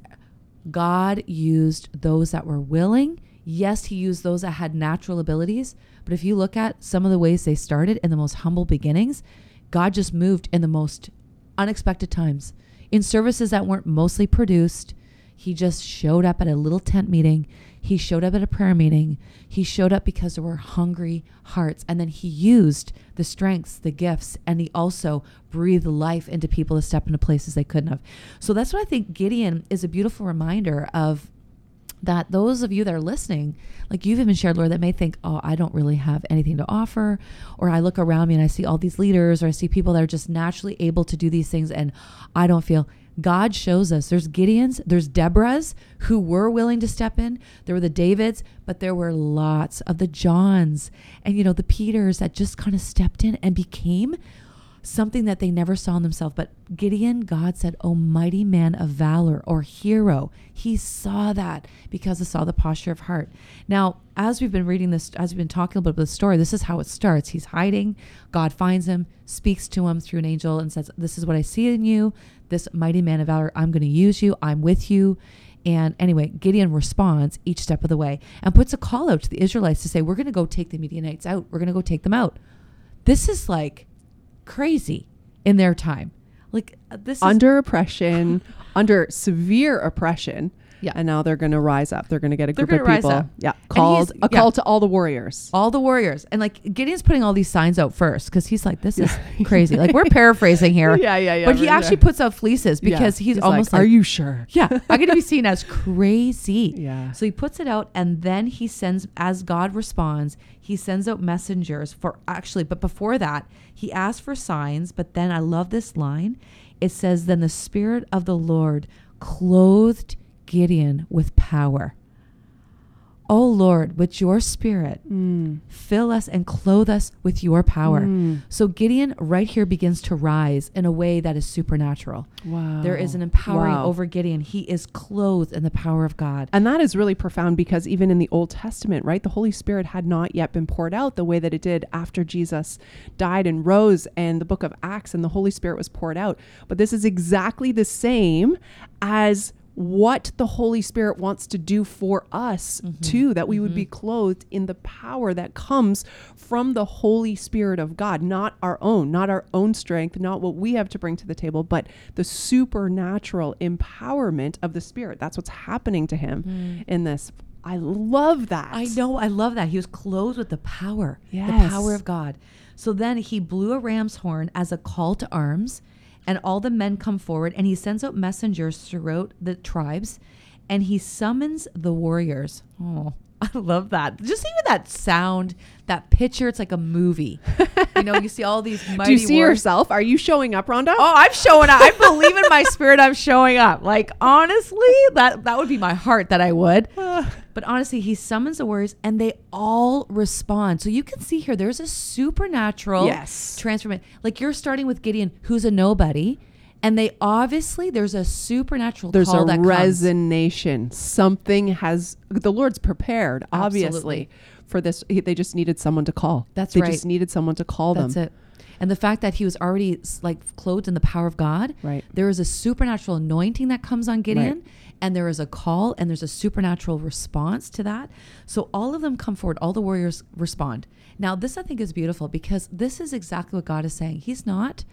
God 0.70 1.24
used 1.26 1.90
those 2.00 2.30
that 2.30 2.46
were 2.46 2.60
willing. 2.60 3.20
Yes, 3.44 3.86
he 3.86 3.96
used 3.96 4.22
those 4.22 4.44
that 4.44 4.52
had 4.52 4.76
natural 4.76 5.18
abilities. 5.18 5.76
But 6.06 6.14
if 6.14 6.24
you 6.24 6.36
look 6.36 6.56
at 6.56 6.84
some 6.84 7.04
of 7.04 7.10
the 7.10 7.18
ways 7.18 7.46
they 7.46 7.56
started 7.56 8.00
in 8.04 8.12
the 8.12 8.16
most 8.16 8.36
humble 8.36 8.66
beginnings, 8.66 9.24
God 9.72 9.96
just 9.96 10.14
moved 10.14 10.50
in 10.54 10.62
the 10.62 10.68
most 10.68 11.10
unexpected 11.58 12.12
times. 12.12 12.54
In 12.92 13.02
services 13.02 13.50
that 13.50 13.66
weren't 13.66 13.88
mostly 13.88 14.28
produced, 14.28 14.94
he 15.36 15.54
just 15.54 15.84
showed 15.84 16.26
up 16.26 16.42
at 16.42 16.48
a 16.48 16.56
little 16.56 16.80
tent 16.80 17.10
meeting. 17.10 17.48
He 17.80 17.98
showed 17.98 18.24
up 18.24 18.36
at 18.36 18.44
a 18.44 18.48
prayer 18.48 18.76
meeting. 18.76 19.18
He 19.48 19.64
showed 19.64 19.92
up 19.92 20.06
because 20.06 20.36
there 20.36 20.44
were 20.44 20.58
hungry 20.58 21.24
hearts. 21.44 21.84
And 21.88 22.00
then 22.00 22.10
he 22.10 22.28
used 22.28 22.94
the 23.16 23.24
strengths, 23.24 23.78
the 23.80 23.92
gifts, 23.92 24.38
and 24.46 24.62
he 24.62 24.70
also 24.76 25.24
breathed 25.50 25.88
life 25.88 26.30
into 26.30 26.48
people 26.48 26.76
to 26.76 26.82
step 26.82 27.08
into 27.08 27.18
places 27.18 27.56
they 27.56 27.64
couldn't 27.64 27.90
have. 27.90 28.02
So 28.40 28.54
that's 28.54 28.72
what 28.72 28.84
I 28.84 28.86
think 28.86 29.14
Gideon 29.14 29.66
is 29.70 29.84
a 29.84 29.88
beautiful 29.88 30.28
reminder 30.28 30.88
of 30.94 31.32
that 32.04 32.32
those 32.32 32.64
of 32.64 32.72
you 32.72 32.84
that 32.84 32.94
are 32.94 33.02
listening, 33.02 33.56
like 33.90 34.06
you've 34.06 34.20
even 34.20 34.34
shared, 34.34 34.58
Lord, 34.58 34.72
that 34.72 34.80
may 34.80 34.92
think, 34.92 35.18
oh, 35.24 35.40
I 35.44 35.56
don't 35.56 35.74
really 35.74 35.96
have 35.96 36.26
anything 36.30 36.58
to 36.58 36.66
offer. 36.68 37.20
Or 37.58 37.70
I 37.70 37.80
look 37.80 38.00
around 38.00 38.28
me 38.28 38.36
and 38.36 38.44
I 38.44 38.48
see 38.48 38.66
all 38.66 38.78
these 38.78 39.00
leaders 39.00 39.44
or 39.44 39.48
I 39.48 39.52
see 39.52 39.68
people 39.68 39.94
that 39.94 40.04
are 40.04 40.08
just 40.08 40.30
naturally 40.30 40.76
able 40.80 41.04
to 41.06 41.18
do 41.18 41.30
these 41.30 41.50
things 41.50 41.72
and 41.72 41.92
I 42.36 42.48
don't 42.48 42.64
feel. 42.64 42.88
God 43.22 43.56
shows 43.56 43.92
us 43.92 44.10
there's 44.10 44.28
Gideons, 44.28 44.82
there's 44.86 45.10
Deborahs 45.10 45.74
who 46.00 46.20
were 46.20 46.50
willing 46.50 46.80
to 46.80 46.88
step 46.88 47.20
in. 47.20 47.40
There 47.66 47.76
were 47.76 47.80
the 47.80 47.90
Davids, 47.90 48.44
but 48.66 48.80
there 48.80 48.96
were 48.96 49.14
lots 49.14 49.82
of 49.82 49.98
the 49.98 50.08
Johns 50.08 50.92
and, 51.24 51.38
you 51.38 51.44
know, 51.44 51.54
the 51.54 51.64
Peters 51.64 52.20
that 52.20 52.34
just 52.34 52.58
kind 52.58 52.74
of 52.74 52.82
stepped 52.82 53.24
in 53.24 53.36
and 53.38 53.56
became 53.56 54.16
something 54.84 55.26
that 55.26 55.40
they 55.40 55.52
never 55.52 55.76
saw 55.76 55.98
in 55.98 56.04
themselves. 56.04 56.36
But 56.36 56.50
Gideon, 56.76 57.22
God 57.22 57.58
said, 57.58 57.76
"O 57.82 57.96
mighty 57.96 58.44
man 58.44 58.76
of 58.76 58.90
valor 58.90 59.44
or 59.46 59.62
hero." 59.62 60.32
He 60.52 60.76
saw 60.78 61.34
that 61.34 61.68
because 61.90 62.20
he 62.20 62.26
saw 62.26 62.44
the 62.44 62.54
posture 62.54 62.92
of 62.92 63.02
heart. 63.02 63.30
Now, 63.68 63.98
as 64.18 64.42
we've 64.42 64.52
been 64.52 64.66
reading 64.66 64.90
this, 64.90 65.12
as 65.16 65.32
we've 65.32 65.38
been 65.38 65.48
talking 65.48 65.78
a 65.78 65.80
little 65.80 65.94
bit 65.94 65.98
about 65.98 66.04
the 66.04 66.08
story, 66.08 66.38
this 66.38 66.54
is 66.54 66.64
how 66.64 66.80
it 66.80 66.88
starts. 66.88 67.30
He's 67.30 67.46
hiding. 67.46 67.96
God 68.32 68.54
finds 68.54 68.88
him, 68.88 69.06
speaks 69.26 69.68
to 69.70 69.88
him 69.88 70.00
through 70.00 70.20
an 70.20 70.26
angel, 70.26 70.60
and 70.60 70.72
says, 70.72 70.90
"This 70.98 71.18
is 71.18 71.26
what 71.26 71.36
I 71.36 71.42
see 71.42 71.74
in 71.74 71.86
you. 71.86 72.14
This 72.50 72.68
mighty 72.74 73.02
man 73.02 73.22
of 73.22 73.28
valor. 73.28 73.52
I'm 73.56 73.72
going 73.72 73.82
to 73.82 73.88
use 73.88 74.22
you. 74.22 74.36
I'm 74.42 74.62
with 74.62 74.90
you." 74.90 75.18
And 75.66 75.96
anyway, 76.00 76.30
Gideon 76.30 76.72
responds 76.72 77.38
each 77.46 77.60
step 77.60 77.84
of 77.84 77.90
the 77.90 77.98
way 77.98 78.20
and 78.42 78.56
puts 78.56 78.74
a 78.74 78.78
call 78.78 79.12
out 79.12 79.22
to 79.22 79.30
the 79.30 79.42
Israelites 79.42 79.84
to 79.84 79.90
say, 79.90 80.02
We're 80.02 80.16
going 80.16 80.26
to 80.26 80.32
go 80.32 80.46
take 80.46 80.72
the 80.72 80.78
Midianites 80.78 81.26
out. 81.26 81.46
We're 81.52 81.60
going 81.60 81.68
to 81.68 81.74
go 81.74 81.82
take 81.82 82.04
them 82.04 82.14
out. 82.14 82.38
This 83.06 83.30
is 83.30 83.48
like 83.48 83.86
crazy 84.52 85.08
in 85.46 85.56
their 85.56 85.74
time. 85.74 86.12
Like, 86.52 86.78
this 86.90 87.20
is 87.20 87.24
under 87.24 87.58
oppression, 87.58 88.42
under 88.76 89.08
severe 89.10 89.80
oppression. 89.80 90.52
Yeah. 90.82 90.94
And 90.96 91.06
now 91.06 91.22
they're 91.22 91.36
going 91.36 91.52
to 91.52 91.60
rise 91.60 91.92
up. 91.94 92.08
They're 92.10 92.20
going 92.20 92.32
to 92.32 92.38
get 92.38 92.50
a 92.50 92.54
They're 92.54 92.66
group 92.66 92.82
of 92.82 92.88
rise 92.88 92.98
people. 93.04 93.12
up. 93.12 93.28
Yeah. 93.38 93.52
he's- 93.54 93.66
Called 93.70 94.12
a 94.22 94.30
yeah. 94.32 94.40
call 94.40 94.52
to 94.54 94.64
all 94.64 94.80
the 94.80 94.88
warriors. 94.88 95.50
all 95.54 95.72
the 95.72 95.80
warriors. 95.80 96.26
And 96.32 96.42
like 96.42 96.62
Gideon's 96.74 97.02
putting 97.02 97.24
all 97.24 97.34
these 97.34 97.48
signs 97.50 97.78
out 97.80 97.94
first 97.94 98.26
because 98.28 98.48
he's 98.48 98.66
like, 98.66 98.82
This 98.82 98.98
is 99.00 99.12
crazy. 99.46 99.76
Like, 99.78 99.94
we're 99.94 100.06
paraphrasing 100.06 100.74
here. 100.74 100.96
Yeah, 100.98 101.18
yeah, 101.18 101.36
yeah, 101.36 101.46
But 101.46 101.56
he 101.58 101.68
actually 101.68 101.98
sure. 101.98 102.02
puts 102.02 102.20
out 102.22 102.34
fleeces 102.34 102.80
Yeah. 102.84 102.98
because 102.98 103.18
he's, 103.20 103.40
almost 103.40 103.72
like, 103.74 103.82
Are 103.82 103.86
you 103.86 104.04
sure? 104.04 104.48
Yeah, 104.52 104.68
I'm 104.90 104.98
going 104.98 105.10
to 105.10 105.16
be 105.16 105.22
seen 105.22 105.46
as 105.46 105.64
crazy. 106.06 106.74
Yeah. 106.78 107.12
So 107.14 107.26
he 107.26 107.32
puts 107.32 107.60
it 107.60 107.68
out 107.68 107.90
and 107.96 108.22
then 108.22 108.48
he 108.48 108.68
sends, 108.68 109.08
as 109.18 109.44
God 109.44 109.76
responds, 109.76 110.36
he 110.60 110.76
sends 110.76 111.08
out 111.08 111.20
messengers 111.22 111.94
for 111.94 112.20
actually, 112.28 112.64
but 112.64 112.80
before 112.82 113.18
that, 113.18 113.46
he 113.74 113.92
asks 113.92 114.20
for 114.22 114.36
signs. 114.36 114.92
But 114.92 115.14
then 115.14 115.32
I 115.32 115.40
love 115.40 115.70
this 115.70 115.96
line. 115.98 116.38
It 116.80 116.90
says, 116.92 117.26
Then 117.26 117.40
the 117.40 117.50
Spirit 117.50 118.08
of 118.12 118.26
the 118.26 118.36
Lord 118.38 118.88
clothed 119.20 120.16
Gideon 120.52 121.08
with 121.10 121.34
power. 121.38 121.96
O 123.30 123.48
Lord, 123.48 123.98
with 123.98 124.20
your 124.20 124.42
spirit, 124.42 125.00
Mm. 125.10 125.60
fill 125.70 126.12
us 126.12 126.28
and 126.28 126.46
clothe 126.46 126.90
us 126.90 127.14
with 127.24 127.42
your 127.46 127.64
power. 127.64 128.02
Mm. 128.02 128.42
So 128.50 128.68
Gideon 128.68 129.16
right 129.18 129.48
here 129.48 129.66
begins 129.66 130.02
to 130.02 130.16
rise 130.16 130.70
in 130.76 130.86
a 130.86 130.92
way 130.92 131.22
that 131.22 131.38
is 131.38 131.46
supernatural. 131.46 132.28
Wow. 132.46 132.82
There 132.82 132.98
is 132.98 133.16
an 133.16 133.22
empowering 133.22 133.72
Wow. 133.72 133.86
over 133.86 134.04
Gideon. 134.06 134.42
He 134.42 134.62
is 134.64 134.86
clothed 134.86 135.54
in 135.54 135.64
the 135.64 135.72
power 135.72 136.04
of 136.04 136.18
God. 136.18 136.50
And 136.52 136.68
that 136.68 136.82
is 136.82 136.94
really 136.94 137.16
profound 137.16 137.56
because 137.56 137.88
even 137.88 138.12
in 138.12 138.18
the 138.20 138.28
Old 138.34 138.50
Testament, 138.50 139.06
right, 139.06 139.24
the 139.24 139.30
Holy 139.30 139.52
Spirit 139.52 139.86
had 139.86 140.06
not 140.06 140.36
yet 140.36 140.52
been 140.52 140.68
poured 140.68 140.94
out 140.94 141.16
the 141.16 141.24
way 141.24 141.40
that 141.40 141.54
it 141.54 141.62
did 141.62 141.86
after 141.94 142.26
Jesus 142.26 142.80
died 143.18 143.48
and 143.48 143.66
rose 143.66 144.10
and 144.18 144.42
the 144.42 144.46
book 144.46 144.62
of 144.62 144.74
Acts 144.84 145.14
and 145.14 145.24
the 145.24 145.30
Holy 145.30 145.52
Spirit 145.52 145.78
was 145.78 145.88
poured 145.88 146.18
out. 146.18 146.38
But 146.68 146.78
this 146.78 146.92
is 146.92 147.06
exactly 147.06 147.72
the 147.72 147.86
same 147.86 148.58
as 149.02 149.54
what 149.76 150.32
the 150.38 150.46
Holy 150.46 150.82
Spirit 150.82 151.18
wants 151.18 151.48
to 151.48 151.58
do 151.58 151.84
for 151.84 152.26
us 152.32 152.82
mm-hmm. 152.82 153.02
too, 153.02 153.34
that 153.34 153.48
we 153.48 153.60
would 153.60 153.74
be 153.74 153.86
mm-hmm. 153.86 153.92
clothed 153.92 154.46
in 154.52 154.66
the 154.66 154.76
power 154.76 155.34
that 155.34 155.54
comes 155.54 156.04
from 156.36 156.74
the 156.74 156.86
Holy 156.86 157.36
Spirit 157.36 157.80
of 157.80 157.96
God, 157.96 158.22
not 158.22 158.58
our 158.62 158.78
own, 158.82 159.12
not 159.12 159.30
our 159.30 159.46
own 159.54 159.74
strength, 159.74 160.20
not 160.20 160.42
what 160.42 160.56
we 160.56 160.74
have 160.74 160.90
to 160.90 161.00
bring 161.00 161.16
to 161.16 161.28
the 161.28 161.36
table, 161.36 161.64
but 161.64 161.88
the 162.16 162.24
supernatural 162.24 163.56
empowerment 163.62 164.58
of 164.62 164.74
the 164.74 164.82
Spirit. 164.82 165.20
That's 165.20 165.38
what's 165.38 165.50
happening 165.50 166.06
to 166.08 166.18
him 166.18 166.44
mm-hmm. 166.44 166.82
in 166.88 167.04
this. 167.06 167.32
I 167.64 167.78
love 167.78 168.48
that. 168.48 168.70
I 168.72 168.86
know. 168.86 169.18
I 169.18 169.28
love 169.28 169.56
that. 169.56 169.70
He 169.70 169.78
was 169.78 169.86
clothed 169.86 170.38
with 170.38 170.50
the 170.50 170.58
power, 170.58 171.20
the 171.32 171.70
power 171.70 171.94
of 171.94 172.04
God. 172.04 172.38
So 172.76 172.92
then 172.92 173.18
he 173.18 173.40
blew 173.40 173.74
a 173.74 173.80
ram's 173.80 174.18
horn 174.18 174.50
as 174.56 174.72
a 174.72 174.78
call 174.78 175.14
to 175.16 175.28
arms. 175.32 175.82
And 176.28 176.40
all 176.44 176.60
the 176.60 176.70
men 176.70 176.98
come 176.98 177.18
forward, 177.18 177.54
and 177.56 177.66
he 177.66 177.76
sends 177.76 178.04
out 178.04 178.16
messengers 178.16 178.78
throughout 178.78 179.34
the 179.42 179.56
tribes, 179.56 180.20
and 180.70 180.84
he 180.84 180.98
summons 180.98 181.68
the 181.74 181.94
warriors. 181.94 182.64
Oh, 182.80 183.14
I 183.54 183.58
love 183.58 183.90
that. 183.90 184.22
Just 184.22 184.44
even 184.46 184.64
that 184.68 184.88
sound, 184.88 185.56
that 185.88 186.10
picture, 186.12 186.48
it's 186.48 186.60
like 186.60 186.72
a 186.72 186.78
movie. 186.78 187.40
you 187.96 188.04
know, 188.04 188.20
you 188.20 188.30
see 188.30 188.44
all 188.44 188.62
these 188.62 188.88
mighty 188.90 189.06
Do 189.16 189.22
you 189.22 189.28
see 189.28 189.36
warriors. 189.38 189.58
yourself? 189.60 189.90
Are 189.92 190.02
you 190.02 190.18
showing 190.18 190.54
up, 190.54 190.68
Rhonda? 190.68 190.94
Oh, 190.98 191.14
I'm 191.16 191.34
showing 191.34 191.70
up. 191.70 191.82
I 191.82 191.92
believe 191.92 192.38
in 192.38 192.44
my 192.50 192.64
spirit. 192.64 193.00
I'm 193.00 193.14
showing 193.16 193.58
up. 193.58 193.82
Like 193.84 194.12
honestly, 194.22 194.78
that 195.14 195.44
that 195.46 195.58
would 195.58 195.70
be 195.70 195.78
my 195.78 195.94
heart 195.96 196.30
that 196.30 196.42
I 196.42 196.52
would. 196.52 196.88
But 197.54 197.66
honestly, 197.66 198.00
he 198.00 198.16
summons 198.16 198.60
the 198.60 198.66
warriors, 198.66 198.96
and 199.04 199.20
they 199.20 199.34
all 199.52 200.06
respond. 200.10 200.80
So 200.80 200.90
you 200.90 201.04
can 201.04 201.20
see 201.20 201.42
here, 201.42 201.54
there's 201.58 201.82
a 201.82 201.86
supernatural 201.88 203.06
Yes. 203.08 203.58
transformation. 203.58 204.04
Like 204.24 204.40
you're 204.40 204.54
starting 204.54 204.88
with 204.88 205.02
Gideon, 205.02 205.32
who's 205.44 205.66
a 205.66 205.72
nobody, 205.72 206.40
and 206.84 206.98
they 206.98 207.16
obviously 207.22 207.90
there's 207.90 208.14
a 208.16 208.26
supernatural 208.26 209.12
There's 209.12 209.30
call 209.30 209.44
a 209.44 209.46
that 209.48 209.58
comes. 209.58 209.68
Something 210.92 211.70
has 211.70 212.18
the 212.30 212.52
Lord's 212.52 212.80
prepared, 212.80 213.46
obviously, 213.52 213.88
Absolutely. 213.88 214.30
for 214.68 214.82
this. 214.82 215.04
He- 215.10 215.20
They 215.22 215.36
just 215.36 215.56
needed 215.56 215.80
someone 215.80 216.06
to 216.06 216.12
call. 216.12 216.48
That's 216.56 216.76
right. 216.76 216.82
they 216.82 216.86
right. 216.88 216.92
just 216.94 217.06
needed 217.06 217.30
someone 217.30 217.56
to 217.56 217.64
call 217.66 217.94
them. 217.94 218.04
That's 218.04 218.14
them. 218.16 218.24
it. 218.26 218.32
And 218.80 218.90
the 218.90 218.96
fact 218.96 219.22
that 219.22 219.36
he 219.36 219.46
was 219.46 219.56
already 219.58 220.00
like 220.24 220.56
clothed 220.56 220.88
in 220.88 220.96
the 220.96 221.00
power 221.02 221.28
of 221.28 221.38
God, 221.38 221.76
Right. 221.84 222.04
there 222.14 222.30
is 222.30 222.40
a 222.40 222.46
supernatural 222.46 223.18
anointing 223.18 223.68
that 223.68 223.84
comes 223.84 224.10
on 224.10 224.24
Gideon, 224.24 224.54
Right. 224.62 224.64
and 225.00 225.16
there 225.16 225.28
is 225.28 225.40
a 225.40 225.46
call, 225.46 225.94
and 226.00 226.10
there's 226.10 226.24
a 226.24 226.28
supernatural 226.28 226.98
response 226.98 227.70
to 227.72 227.84
that. 227.84 228.10
So 228.48 228.70
all 228.74 228.96
of 228.96 229.04
them 229.04 229.18
come 229.18 229.36
forward, 229.36 229.60
all 229.62 229.72
the 229.72 229.82
warriors 229.82 230.24
respond. 230.36 230.88
Now, 231.20 231.36
this 231.36 231.58
I 231.60 231.62
think 231.62 231.80
is 231.80 231.94
beautiful 231.94 232.28
because 232.28 232.68
this 232.72 233.00
is 233.00 233.14
exactly 233.14 233.58
what 233.58 233.66
God 233.66 233.86
is 233.86 233.94
saying. 233.94 234.22
He's 234.22 234.48
not 234.48 234.84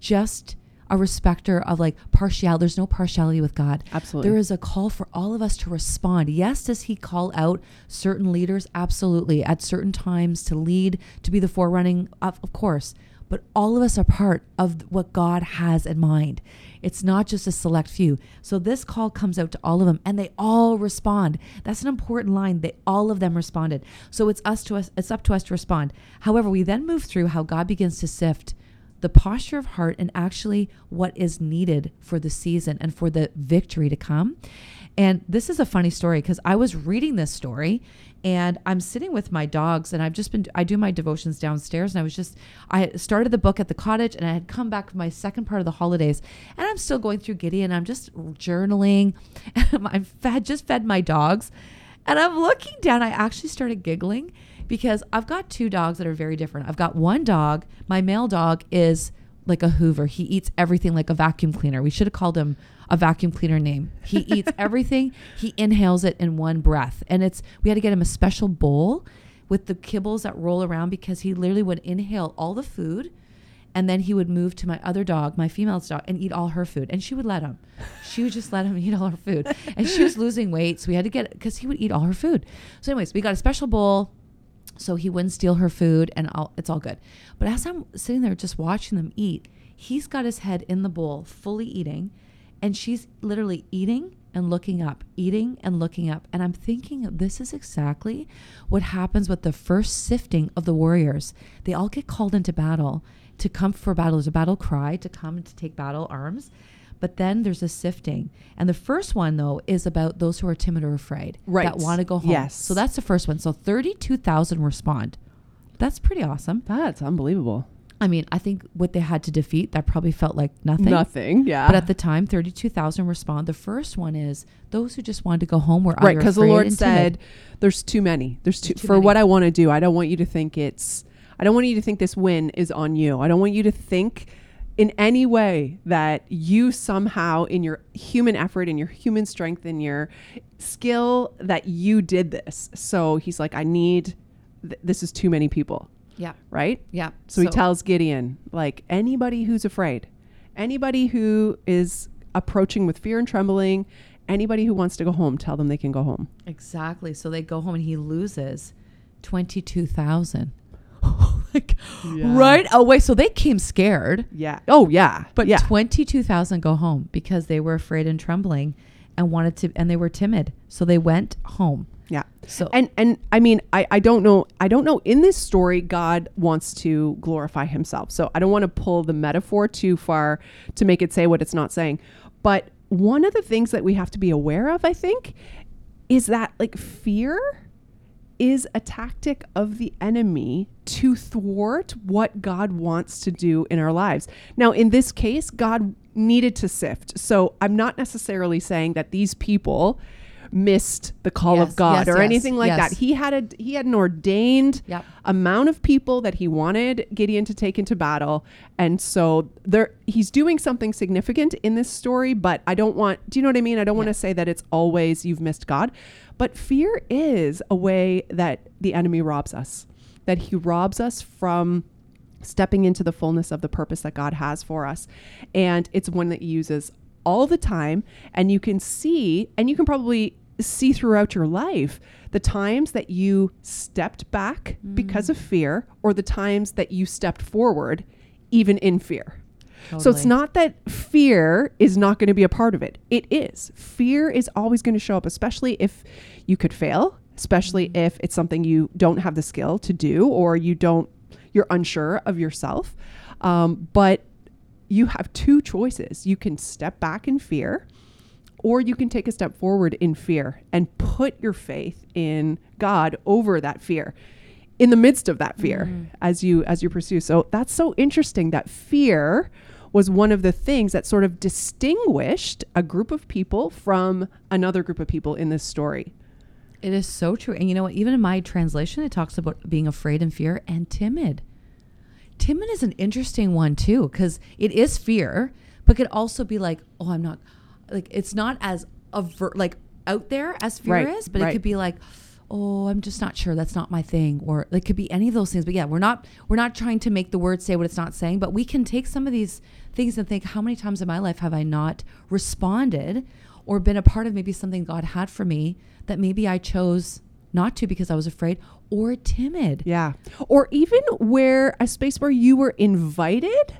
just 0.00 0.56
a 0.90 0.96
respecter 0.96 1.60
of 1.60 1.80
like 1.80 1.96
partiality. 2.12 2.60
There's 2.60 2.78
no 2.78 2.86
partiality 2.86 3.40
with 3.40 3.54
God. 3.54 3.84
Absolutely. 3.92 4.30
There 4.30 4.38
is 4.38 4.50
a 4.50 4.58
call 4.58 4.90
for 4.90 5.08
all 5.12 5.34
of 5.34 5.42
us 5.42 5.56
to 5.58 5.70
respond. 5.70 6.28
Yes, 6.30 6.64
does 6.64 6.82
he 6.82 6.96
call 6.96 7.32
out 7.34 7.60
certain 7.88 8.32
leaders? 8.32 8.66
Absolutely. 8.74 9.44
At 9.44 9.62
certain 9.62 9.92
times 9.92 10.42
to 10.44 10.54
lead, 10.54 10.98
to 11.22 11.30
be 11.30 11.40
the 11.40 11.48
forerunning, 11.48 12.08
of, 12.22 12.38
of 12.42 12.52
course. 12.52 12.94
But 13.28 13.42
all 13.54 13.76
of 13.76 13.82
us 13.82 13.98
are 13.98 14.04
part 14.04 14.44
of 14.56 14.90
what 14.90 15.12
God 15.12 15.42
has 15.42 15.84
in 15.84 15.98
mind. 15.98 16.40
It's 16.80 17.02
not 17.02 17.26
just 17.26 17.48
a 17.48 17.52
select 17.52 17.90
few. 17.90 18.18
So 18.40 18.58
this 18.58 18.84
call 18.84 19.10
comes 19.10 19.38
out 19.38 19.50
to 19.52 19.60
all 19.64 19.80
of 19.80 19.86
them 19.86 20.00
and 20.04 20.16
they 20.16 20.30
all 20.38 20.78
respond. 20.78 21.38
That's 21.64 21.82
an 21.82 21.88
important 21.88 22.34
line. 22.34 22.60
They 22.60 22.76
all 22.86 23.10
of 23.10 23.18
them 23.18 23.36
responded. 23.36 23.84
So 24.10 24.28
it's 24.28 24.42
us 24.44 24.62
to 24.64 24.76
us 24.76 24.92
it's 24.96 25.10
up 25.10 25.24
to 25.24 25.34
us 25.34 25.42
to 25.44 25.54
respond. 25.54 25.92
However, 26.20 26.48
we 26.48 26.62
then 26.62 26.86
move 26.86 27.02
through 27.02 27.28
how 27.28 27.42
God 27.42 27.66
begins 27.66 27.98
to 27.98 28.06
sift 28.06 28.54
the 29.00 29.08
posture 29.08 29.58
of 29.58 29.66
heart 29.66 29.96
and 29.98 30.10
actually 30.14 30.68
what 30.88 31.16
is 31.16 31.40
needed 31.40 31.92
for 32.00 32.18
the 32.18 32.30
season 32.30 32.78
and 32.80 32.94
for 32.94 33.10
the 33.10 33.30
victory 33.34 33.88
to 33.88 33.96
come. 33.96 34.36
And 34.98 35.22
this 35.28 35.50
is 35.50 35.60
a 35.60 35.66
funny 35.66 35.90
story 35.90 36.22
because 36.22 36.40
I 36.44 36.56
was 36.56 36.74
reading 36.74 37.16
this 37.16 37.30
story 37.30 37.82
and 38.24 38.58
I'm 38.64 38.80
sitting 38.80 39.12
with 39.12 39.30
my 39.30 39.44
dogs 39.44 39.92
and 39.92 40.02
I've 40.02 40.14
just 40.14 40.32
been 40.32 40.46
I 40.54 40.64
do 40.64 40.78
my 40.78 40.90
devotions 40.90 41.38
downstairs 41.38 41.94
and 41.94 42.00
I 42.00 42.02
was 42.02 42.16
just 42.16 42.36
I 42.70 42.90
started 42.96 43.30
the 43.30 43.38
book 43.38 43.60
at 43.60 43.68
the 43.68 43.74
cottage 43.74 44.16
and 44.16 44.26
I 44.26 44.32
had 44.32 44.48
come 44.48 44.70
back 44.70 44.90
for 44.90 44.96
my 44.96 45.10
second 45.10 45.44
part 45.44 45.60
of 45.60 45.66
the 45.66 45.72
holidays 45.72 46.22
and 46.56 46.66
I'm 46.66 46.78
still 46.78 46.98
going 46.98 47.18
through 47.18 47.34
Gideon. 47.34 47.72
I'm 47.72 47.84
just 47.84 48.14
journaling. 48.14 49.14
I've 49.84 50.08
fed, 50.08 50.46
just 50.46 50.66
fed 50.66 50.86
my 50.86 51.02
dogs 51.02 51.52
and 52.06 52.18
I'm 52.18 52.38
looking 52.38 52.74
down. 52.80 53.02
I 53.02 53.10
actually 53.10 53.50
started 53.50 53.82
giggling 53.82 54.32
because 54.68 55.02
I've 55.12 55.26
got 55.26 55.48
two 55.48 55.70
dogs 55.70 55.98
that 55.98 56.06
are 56.06 56.14
very 56.14 56.36
different. 56.36 56.68
I've 56.68 56.76
got 56.76 56.96
one 56.96 57.24
dog, 57.24 57.64
my 57.88 58.00
male 58.00 58.28
dog 58.28 58.64
is 58.70 59.12
like 59.46 59.62
a 59.62 59.70
Hoover. 59.70 60.06
He 60.06 60.24
eats 60.24 60.50
everything 60.58 60.94
like 60.94 61.08
a 61.08 61.14
vacuum 61.14 61.52
cleaner. 61.52 61.82
We 61.82 61.90
should 61.90 62.06
have 62.06 62.12
called 62.12 62.36
him 62.36 62.56
a 62.90 62.96
vacuum 62.96 63.32
cleaner 63.32 63.58
name. 63.58 63.92
He 64.04 64.18
eats 64.28 64.50
everything. 64.58 65.12
He 65.36 65.54
inhales 65.56 66.04
it 66.04 66.16
in 66.18 66.36
one 66.36 66.60
breath. 66.60 67.02
And 67.08 67.22
it's 67.22 67.42
we 67.62 67.70
had 67.70 67.76
to 67.76 67.80
get 67.80 67.92
him 67.92 68.02
a 68.02 68.06
special 68.06 68.48
bowl 68.48 69.04
with 69.48 69.66
the 69.66 69.74
kibbles 69.74 70.22
that 70.22 70.36
roll 70.36 70.64
around 70.64 70.90
because 70.90 71.20
he 71.20 71.32
literally 71.32 71.62
would 71.62 71.78
inhale 71.80 72.34
all 72.36 72.54
the 72.54 72.62
food 72.62 73.12
and 73.76 73.90
then 73.90 74.00
he 74.00 74.14
would 74.14 74.30
move 74.30 74.56
to 74.56 74.66
my 74.66 74.80
other 74.82 75.04
dog, 75.04 75.36
my 75.36 75.48
female's 75.48 75.86
dog, 75.86 76.00
and 76.08 76.18
eat 76.18 76.32
all 76.32 76.48
her 76.48 76.64
food. 76.64 76.86
And 76.88 77.02
she 77.02 77.14
would 77.14 77.26
let 77.26 77.42
him. 77.42 77.58
She 78.02 78.22
would 78.22 78.32
just 78.32 78.50
let 78.50 78.64
him 78.64 78.78
eat 78.78 78.94
all 78.94 79.10
her 79.10 79.18
food. 79.18 79.54
And 79.76 79.86
she 79.86 80.02
was 80.02 80.16
losing 80.18 80.50
weight, 80.50 80.80
so 80.80 80.88
we 80.88 80.94
had 80.94 81.04
to 81.04 81.10
get 81.10 81.30
because 81.30 81.58
he 81.58 81.66
would 81.66 81.78
eat 81.78 81.92
all 81.92 82.00
her 82.00 82.14
food. 82.14 82.46
So, 82.80 82.92
anyways, 82.92 83.12
we 83.12 83.20
got 83.20 83.34
a 83.34 83.36
special 83.36 83.66
bowl 83.66 84.12
so 84.78 84.96
he 84.96 85.10
wouldn't 85.10 85.32
steal 85.32 85.56
her 85.56 85.68
food, 85.68 86.10
and 86.16 86.28
all, 86.34 86.52
it's 86.56 86.70
all 86.70 86.78
good. 86.78 86.98
But 87.38 87.48
as 87.48 87.66
I'm 87.66 87.84
sitting 87.94 88.22
there 88.22 88.34
just 88.34 88.58
watching 88.58 88.96
them 88.96 89.12
eat, 89.16 89.48
he's 89.74 90.06
got 90.06 90.24
his 90.24 90.40
head 90.40 90.64
in 90.68 90.82
the 90.82 90.88
bowl, 90.88 91.24
fully 91.24 91.66
eating, 91.66 92.10
and 92.62 92.76
she's 92.76 93.06
literally 93.20 93.64
eating 93.70 94.16
and 94.34 94.50
looking 94.50 94.82
up, 94.82 95.02
eating 95.16 95.58
and 95.62 95.80
looking 95.80 96.10
up. 96.10 96.28
And 96.32 96.42
I'm 96.42 96.52
thinking, 96.52 97.08
this 97.10 97.40
is 97.40 97.52
exactly 97.52 98.28
what 98.68 98.82
happens 98.82 99.28
with 99.28 99.42
the 99.42 99.52
first 99.52 100.04
sifting 100.04 100.50
of 100.56 100.64
the 100.66 100.74
warriors. 100.74 101.32
They 101.64 101.72
all 101.72 101.88
get 101.88 102.06
called 102.06 102.34
into 102.34 102.52
battle 102.52 103.02
to 103.38 103.48
come 103.48 103.72
for 103.72 103.94
battle. 103.94 104.18
There's 104.18 104.26
a 104.26 104.32
battle 104.32 104.56
cry 104.56 104.96
to 104.96 105.08
come 105.08 105.42
to 105.42 105.54
take 105.56 105.76
battle 105.76 106.06
arms. 106.10 106.50
But 107.00 107.16
then 107.18 107.42
there's 107.42 107.62
a 107.62 107.68
sifting. 107.68 108.30
And 108.56 108.68
the 108.68 108.74
first 108.74 109.14
one, 109.14 109.36
though, 109.36 109.60
is 109.66 109.86
about 109.86 110.18
those 110.18 110.40
who 110.40 110.48
are 110.48 110.54
timid 110.54 110.82
or 110.82 110.94
afraid 110.94 111.38
Right. 111.46 111.64
that 111.64 111.78
want 111.78 111.98
to 112.00 112.04
go 112.04 112.18
home. 112.18 112.30
Yes. 112.30 112.54
So 112.54 112.72
that's 112.74 112.96
the 112.96 113.02
first 113.02 113.28
one. 113.28 113.38
So 113.38 113.52
32,000 113.52 114.62
respond. 114.62 115.18
That's 115.78 115.98
pretty 115.98 116.22
awesome. 116.22 116.62
That's 116.66 117.02
unbelievable. 117.02 117.66
I 117.98 118.08
mean, 118.08 118.26
I 118.30 118.36
think 118.38 118.62
what 118.74 118.92
they 118.92 119.00
had 119.00 119.22
to 119.22 119.30
defeat, 119.30 119.72
that 119.72 119.86
probably 119.86 120.12
felt 120.12 120.36
like 120.36 120.50
nothing. 120.64 120.86
Nothing. 120.90 121.46
Yeah. 121.46 121.66
But 121.66 121.76
at 121.76 121.86
the 121.86 121.94
time, 121.94 122.26
32,000 122.26 123.06
respond. 123.06 123.46
The 123.46 123.54
first 123.54 123.96
one 123.96 124.14
is 124.14 124.44
those 124.70 124.94
who 124.96 125.02
just 125.02 125.24
wanted 125.24 125.40
to 125.40 125.46
go 125.46 125.58
home 125.58 125.82
were 125.84 125.94
right, 126.02 126.16
because 126.16 126.34
the 126.34 126.42
Lord 126.44 126.72
said, 126.72 127.18
"There's 127.60 127.82
too 127.82 128.02
many. 128.02 128.38
There's 128.42 128.60
too, 128.60 128.74
There's 128.74 128.80
too 128.82 128.86
for 128.86 128.94
many. 128.94 129.04
what 129.06 129.16
I 129.16 129.24
want 129.24 129.44
to 129.44 129.50
do. 129.50 129.70
I 129.70 129.80
don't 129.80 129.94
want 129.94 130.08
you 130.08 130.16
to 130.18 130.26
think 130.26 130.58
it's. 130.58 131.04
I 131.38 131.44
don't 131.44 131.54
want 131.54 131.66
you 131.68 131.74
to 131.74 131.80
think 131.82 131.98
this 131.98 132.16
win 132.16 132.50
is 132.50 132.70
on 132.70 132.96
you. 132.96 133.20
I 133.20 133.28
don't 133.28 133.40
want 133.40 133.52
you 133.52 133.62
to 133.62 133.70
think." 133.72 134.26
In 134.76 134.92
any 134.98 135.24
way 135.24 135.78
that 135.86 136.24
you 136.28 136.70
somehow, 136.70 137.44
in 137.44 137.62
your 137.62 137.80
human 137.94 138.36
effort, 138.36 138.68
in 138.68 138.76
your 138.76 138.88
human 138.88 139.24
strength, 139.24 139.64
in 139.64 139.80
your 139.80 140.10
skill, 140.58 141.32
that 141.38 141.66
you 141.66 142.02
did 142.02 142.30
this. 142.30 142.68
So 142.74 143.16
he's 143.16 143.40
like, 143.40 143.54
I 143.54 143.64
need, 143.64 144.14
th- 144.62 144.78
this 144.84 145.02
is 145.02 145.12
too 145.12 145.30
many 145.30 145.48
people, 145.48 145.88
Yeah. 146.18 146.34
right? 146.50 146.82
Yeah. 146.90 147.10
So, 147.26 147.40
he 147.40 147.48
tells 147.48 147.80
Gideon, 147.82 148.36
like 148.52 148.84
anybody 148.90 149.44
who's 149.44 149.64
afraid, 149.64 150.08
anybody 150.56 151.06
who 151.06 151.58
is 151.66 152.10
approaching 152.34 152.84
with 152.84 152.98
fear 152.98 153.18
and 153.18 153.26
trembling, 153.26 153.86
anybody 154.28 154.66
who 154.66 154.74
wants 154.74 154.98
to 154.98 155.04
go 155.04 155.12
home, 155.12 155.38
tell 155.38 155.56
them 155.56 155.68
they 155.68 155.78
can 155.78 155.90
go 155.92 156.02
home. 156.02 156.28
Exactly. 156.46 157.14
So 157.14 157.30
they 157.30 157.40
go 157.40 157.62
home 157.62 157.76
and 157.76 157.84
he 157.84 157.96
loses 157.96 158.74
22,000. 159.22 160.52
Like, 161.56 161.76
Yeah. 162.14 162.36
right 162.36 162.66
away. 162.72 162.98
So 163.00 163.14
they 163.14 163.28
came 163.28 163.58
scared. 163.58 164.24
Yeah. 164.32 164.60
Oh 164.68 164.88
yeah. 164.88 165.24
But 165.34 165.46
yeah. 165.46 165.58
22,000 165.58 166.60
go 166.60 166.74
home 166.76 167.08
because 167.12 167.46
they 167.46 167.60
were 167.60 167.74
afraid 167.74 168.06
and 168.06 168.18
trembling 168.20 168.74
and 169.16 169.30
wanted 169.30 169.56
to, 169.56 169.72
and 169.76 169.90
they 169.90 169.96
were 169.96 170.08
timid. 170.10 170.52
So 170.68 170.84
they 170.84 170.98
went 170.98 171.36
home. 171.44 171.86
yeah. 172.08 172.24
So, 172.46 172.68
And 172.72 172.90
and 172.96 173.18
I 173.32 173.40
mean, 173.40 173.60
I 173.72 173.86
I 173.90 173.98
don't 173.98 174.22
know. 174.22 174.46
I 174.60 174.68
don't 174.68 174.84
know. 174.84 175.00
In 175.04 175.20
this 175.22 175.36
story, 175.36 175.80
God 175.80 176.28
wants 176.36 176.72
to 176.84 177.16
glorify 177.20 177.64
Himself. 177.66 178.10
So 178.12 178.30
I 178.34 178.38
don't 178.38 178.50
want 178.52 178.62
to 178.62 178.68
pull 178.68 179.02
the 179.02 179.12
metaphor 179.14 179.66
too 179.68 179.96
far 179.96 180.38
to 180.76 180.84
make 180.84 181.02
it 181.02 181.12
say 181.12 181.26
what 181.26 181.42
it's 181.42 181.54
not 181.54 181.72
saying. 181.72 181.98
But 182.42 182.68
one 182.90 183.24
of 183.24 183.32
the 183.34 183.42
things 183.42 183.70
that 183.72 183.82
we 183.82 183.94
have 183.94 184.10
to 184.12 184.18
be 184.18 184.30
aware 184.30 184.68
of, 184.68 184.84
I 184.84 184.92
think, 184.92 185.34
is 186.08 186.26
that 186.26 186.52
like 186.60 186.76
fear 186.78 187.36
is 188.38 188.68
a 188.74 188.80
tactic 188.80 189.44
of 189.54 189.78
the 189.78 189.92
enemy 190.00 190.68
to 190.84 191.16
thwart 191.16 191.92
what 192.04 192.42
God 192.42 192.72
wants 192.72 193.20
to 193.20 193.30
do 193.32 193.66
in 193.70 193.78
our 193.78 193.92
lives. 193.92 194.28
Now, 194.56 194.72
in 194.72 194.90
this 194.90 195.12
case, 195.12 195.50
God 195.50 195.94
needed 196.14 196.56
to 196.56 196.68
sift. 196.68 197.18
So 197.18 197.54
I'm 197.60 197.76
not 197.76 197.98
necessarily 197.98 198.60
saying 198.60 198.94
that 198.94 199.10
these 199.10 199.34
people 199.34 199.98
missed 200.52 201.12
the 201.22 201.30
call 201.30 201.56
Yes, 201.56 201.68
of 201.68 201.76
God 201.76 202.06
yes, 202.06 202.08
or 202.08 202.18
yes, 202.18 202.24
anything 202.24 202.56
like 202.56 202.70
that. 202.76 202.92
He 202.92 203.14
had 203.14 203.34
a 203.34 203.62
he 203.62 203.74
had 203.74 203.84
an 203.84 203.94
ordained 203.94 204.82
Yep. 204.86 205.04
amount 205.24 205.68
of 205.68 205.82
people 205.82 206.20
that 206.20 206.34
he 206.34 206.46
wanted 206.46 207.06
Gideon 207.12 207.44
to 207.46 207.54
take 207.54 207.78
into 207.78 207.96
battle. 207.96 208.44
And 208.78 209.00
so 209.00 209.50
there 209.64 209.92
he's 210.06 210.30
doing 210.30 210.58
something 210.58 210.92
significant 210.92 211.54
in 211.54 211.74
this 211.74 211.90
story, 211.90 212.32
but 212.32 212.62
I 212.66 212.74
don't 212.74 212.96
want 212.96 213.18
do 213.28 213.38
you 213.38 213.42
know 213.42 213.48
what 213.48 213.56
I 213.56 213.60
mean? 213.60 213.78
I 213.78 213.84
don't 213.84 213.96
want 213.96 214.08
to 214.08 214.14
say 214.14 214.32
that 214.32 214.48
it's 214.48 214.62
always 214.70 215.26
you've 215.26 215.40
missed 215.40 215.66
God. 215.66 215.90
But 216.38 216.56
fear 216.56 217.02
is 217.08 217.62
a 217.70 217.74
way 217.74 218.24
that 218.30 218.68
the 218.80 218.94
enemy 218.94 219.22
robs 219.22 219.54
us. 219.54 219.86
That 220.26 220.38
he 220.38 220.56
robs 220.56 221.00
us 221.00 221.22
from 221.22 221.84
stepping 222.42 222.84
into 222.84 223.02
the 223.02 223.12
fullness 223.12 223.50
of 223.50 223.60
the 223.60 223.68
purpose 223.68 224.02
that 224.02 224.14
God 224.14 224.34
has 224.34 224.62
for 224.62 224.86
us. 224.86 225.08
And 225.54 225.88
it's 225.92 226.08
one 226.08 226.28
that 226.28 226.42
he 226.42 226.48
uses 226.48 226.92
all 227.24 227.46
the 227.46 227.58
time. 227.58 228.04
And 228.34 228.50
you 228.50 228.60
can 228.60 228.78
see, 228.80 229.48
and 229.56 229.70
you 229.70 229.76
can 229.76 229.84
probably 229.84 230.36
see 230.60 230.92
throughout 230.92 231.34
your 231.34 231.46
life 231.46 232.00
the 232.30 232.40
times 232.40 232.92
that 232.92 233.10
you 233.10 233.52
stepped 233.62 234.30
back 234.30 234.76
because 234.94 235.26
mm. 235.26 235.30
of 235.30 235.38
fear 235.38 235.86
or 236.02 236.14
the 236.14 236.22
times 236.22 236.72
that 236.72 236.92
you 236.92 237.06
stepped 237.06 237.42
forward 237.42 238.04
even 238.50 238.78
in 238.78 238.98
fear. 238.98 239.40
So 239.98 240.10
it's 240.10 240.24
not 240.24 240.54
that 240.54 240.74
fear 240.90 241.72
is 241.78 241.96
not 241.96 242.18
going 242.18 242.28
to 242.28 242.34
be 242.34 242.42
a 242.42 242.48
part 242.48 242.74
of 242.74 242.82
it. 242.82 242.98
It 243.10 243.26
is. 243.30 243.70
Fear 243.74 244.30
is 244.30 244.50
always 244.56 244.82
going 244.82 244.94
to 244.94 244.98
show 245.00 245.16
up, 245.16 245.26
especially 245.26 245.74
if 245.80 246.02
you 246.46 246.56
could 246.56 246.72
fail, 246.72 247.18
especially 247.36 247.88
Mm-hmm. 247.88 247.96
if 247.96 248.18
it's 248.20 248.34
something 248.34 248.64
you 248.64 248.90
don't 248.96 249.18
have 249.18 249.34
the 249.34 249.42
skill 249.42 249.78
to 249.80 249.92
do 249.92 250.26
or 250.28 250.56
you 250.56 250.74
don't, 250.74 251.08
you're 251.52 251.66
unsure 251.70 252.22
of 252.26 252.38
yourself. 252.38 252.96
Um, 253.40 253.88
but 253.92 254.22
you 254.88 255.06
have 255.06 255.32
two 255.32 255.60
choices. 255.60 256.26
You 256.26 256.36
can 256.36 256.56
step 256.58 257.00
back 257.00 257.26
in 257.28 257.38
fear 257.38 257.86
or 258.58 258.80
you 258.80 258.94
can 258.96 259.08
take 259.08 259.28
a 259.28 259.32
step 259.32 259.54
forward 259.56 259.94
in 259.94 260.14
fear 260.14 260.62
and 260.72 260.96
put 260.98 261.40
your 261.42 261.52
faith 261.52 262.06
in 262.14 262.58
God 262.78 263.16
over 263.26 263.60
that 263.60 263.82
fear 263.82 264.14
in 264.78 264.90
the 264.90 264.96
midst 264.96 265.28
of 265.28 265.38
that 265.38 265.58
fear 265.58 266.08
as 266.20 266.44
you 266.44 266.62
as 266.64 266.82
you 266.82 266.90
pursue 266.90 267.18
so 267.18 267.46
that's 267.50 267.72
so 267.72 267.94
interesting 267.96 268.50
that 268.50 268.68
fear 268.68 269.50
was 269.96 270.10
one 270.10 270.30
of 270.30 270.42
the 270.42 270.52
things 270.52 270.92
that 270.92 271.06
sort 271.06 271.24
of 271.24 271.40
distinguished 271.40 272.62
a 272.74 272.82
group 272.82 273.10
of 273.10 273.26
people 273.28 273.70
from 273.70 274.28
another 274.50 274.82
group 274.82 274.98
of 274.98 275.08
people 275.08 275.34
in 275.34 275.48
this 275.48 275.62
story 275.62 276.12
It 276.82 276.92
is 276.92 277.06
so 277.06 277.34
true. 277.34 277.54
And 277.54 277.66
you 277.66 277.74
know 277.74 277.84
what? 277.84 277.94
Even 277.94 278.12
in 278.12 278.20
my 278.20 278.40
translation, 278.40 279.02
it 279.02 279.10
talks 279.10 279.38
about 279.38 279.56
being 279.70 279.88
afraid 279.88 280.20
and 280.20 280.34
fear 280.34 280.60
and 280.68 280.90
timid. 280.90 281.40
Timid 282.36 282.68
is 282.70 282.82
an 282.82 282.92
interesting 282.98 283.54
one 283.54 283.74
too, 283.74 284.10
because 284.10 284.38
it 284.58 284.70
is 284.70 284.98
fear, 284.98 285.54
but 285.86 285.96
could 285.96 286.08
also 286.10 286.44
be 286.44 286.58
like, 286.58 286.80
oh, 287.00 287.10
I'm 287.12 287.22
not, 287.22 287.38
like, 287.90 288.08
it's 288.10 288.34
not 288.34 288.58
as 288.60 288.86
aver- 289.14 289.54
like 289.54 289.78
out 290.06 290.28
there 290.28 290.54
as 290.60 290.78
fear 290.78 290.92
Right, 290.96 291.08
is, 291.08 291.28
but 291.28 291.40
it 291.40 291.52
could 291.52 291.62
be 291.62 291.74
like, 291.74 291.96
oh, 292.50 292.88
I'm 292.88 293.00
just 293.00 293.20
not 293.20 293.36
sure. 293.36 293.54
That's 293.54 293.74
not 293.74 293.90
my 293.90 294.02
thing, 294.02 294.40
or 294.44 294.66
it 294.70 294.84
could 294.84 294.96
be 294.96 295.10
any 295.10 295.28
of 295.28 295.34
those 295.34 295.52
things. 295.52 295.64
But 295.64 295.74
yeah, 295.74 295.84
we're 295.84 295.98
not 295.98 296.26
we're 296.48 296.56
not 296.56 296.74
trying 296.74 296.98
to 297.00 297.10
make 297.10 297.30
the 297.30 297.38
word 297.38 297.62
say 297.62 297.76
what 297.76 297.86
it's 297.86 297.96
not 297.96 298.14
saying, 298.14 298.38
but 298.38 298.52
we 298.52 298.64
can 298.64 298.84
take 298.84 299.06
some 299.06 299.26
of 299.26 299.32
these 299.32 299.60
things 299.92 300.18
and 300.18 300.28
think, 300.28 300.44
how 300.44 300.60
many 300.60 300.76
times 300.76 301.02
in 301.02 301.08
my 301.08 301.18
life 301.18 301.38
have 301.38 301.54
I 301.54 301.62
not 301.62 302.04
responded 302.30 303.26
or 303.64 303.80
been 303.80 303.96
a 303.96 304.02
part 304.02 304.26
of 304.26 304.34
maybe 304.34 304.52
something 304.52 304.84
God 304.84 305.04
had 305.04 305.30
for 305.30 305.44
me 305.44 305.76
that 306.06 306.18
maybe 306.18 306.46
I 306.46 306.58
chose 306.58 307.20
not 307.52 307.74
to 307.76 307.86
because 307.86 308.10
I 308.10 308.14
was 308.14 308.26
afraid 308.26 308.58
or 308.90 309.16
timid. 309.16 309.82
yeah 309.84 310.12
or 310.48 310.68
even 310.70 311.00
where 311.18 311.74
a 311.80 311.86
space 311.86 312.20
where 312.20 312.30
you 312.30 312.56
were 312.56 312.74
invited 312.78 313.76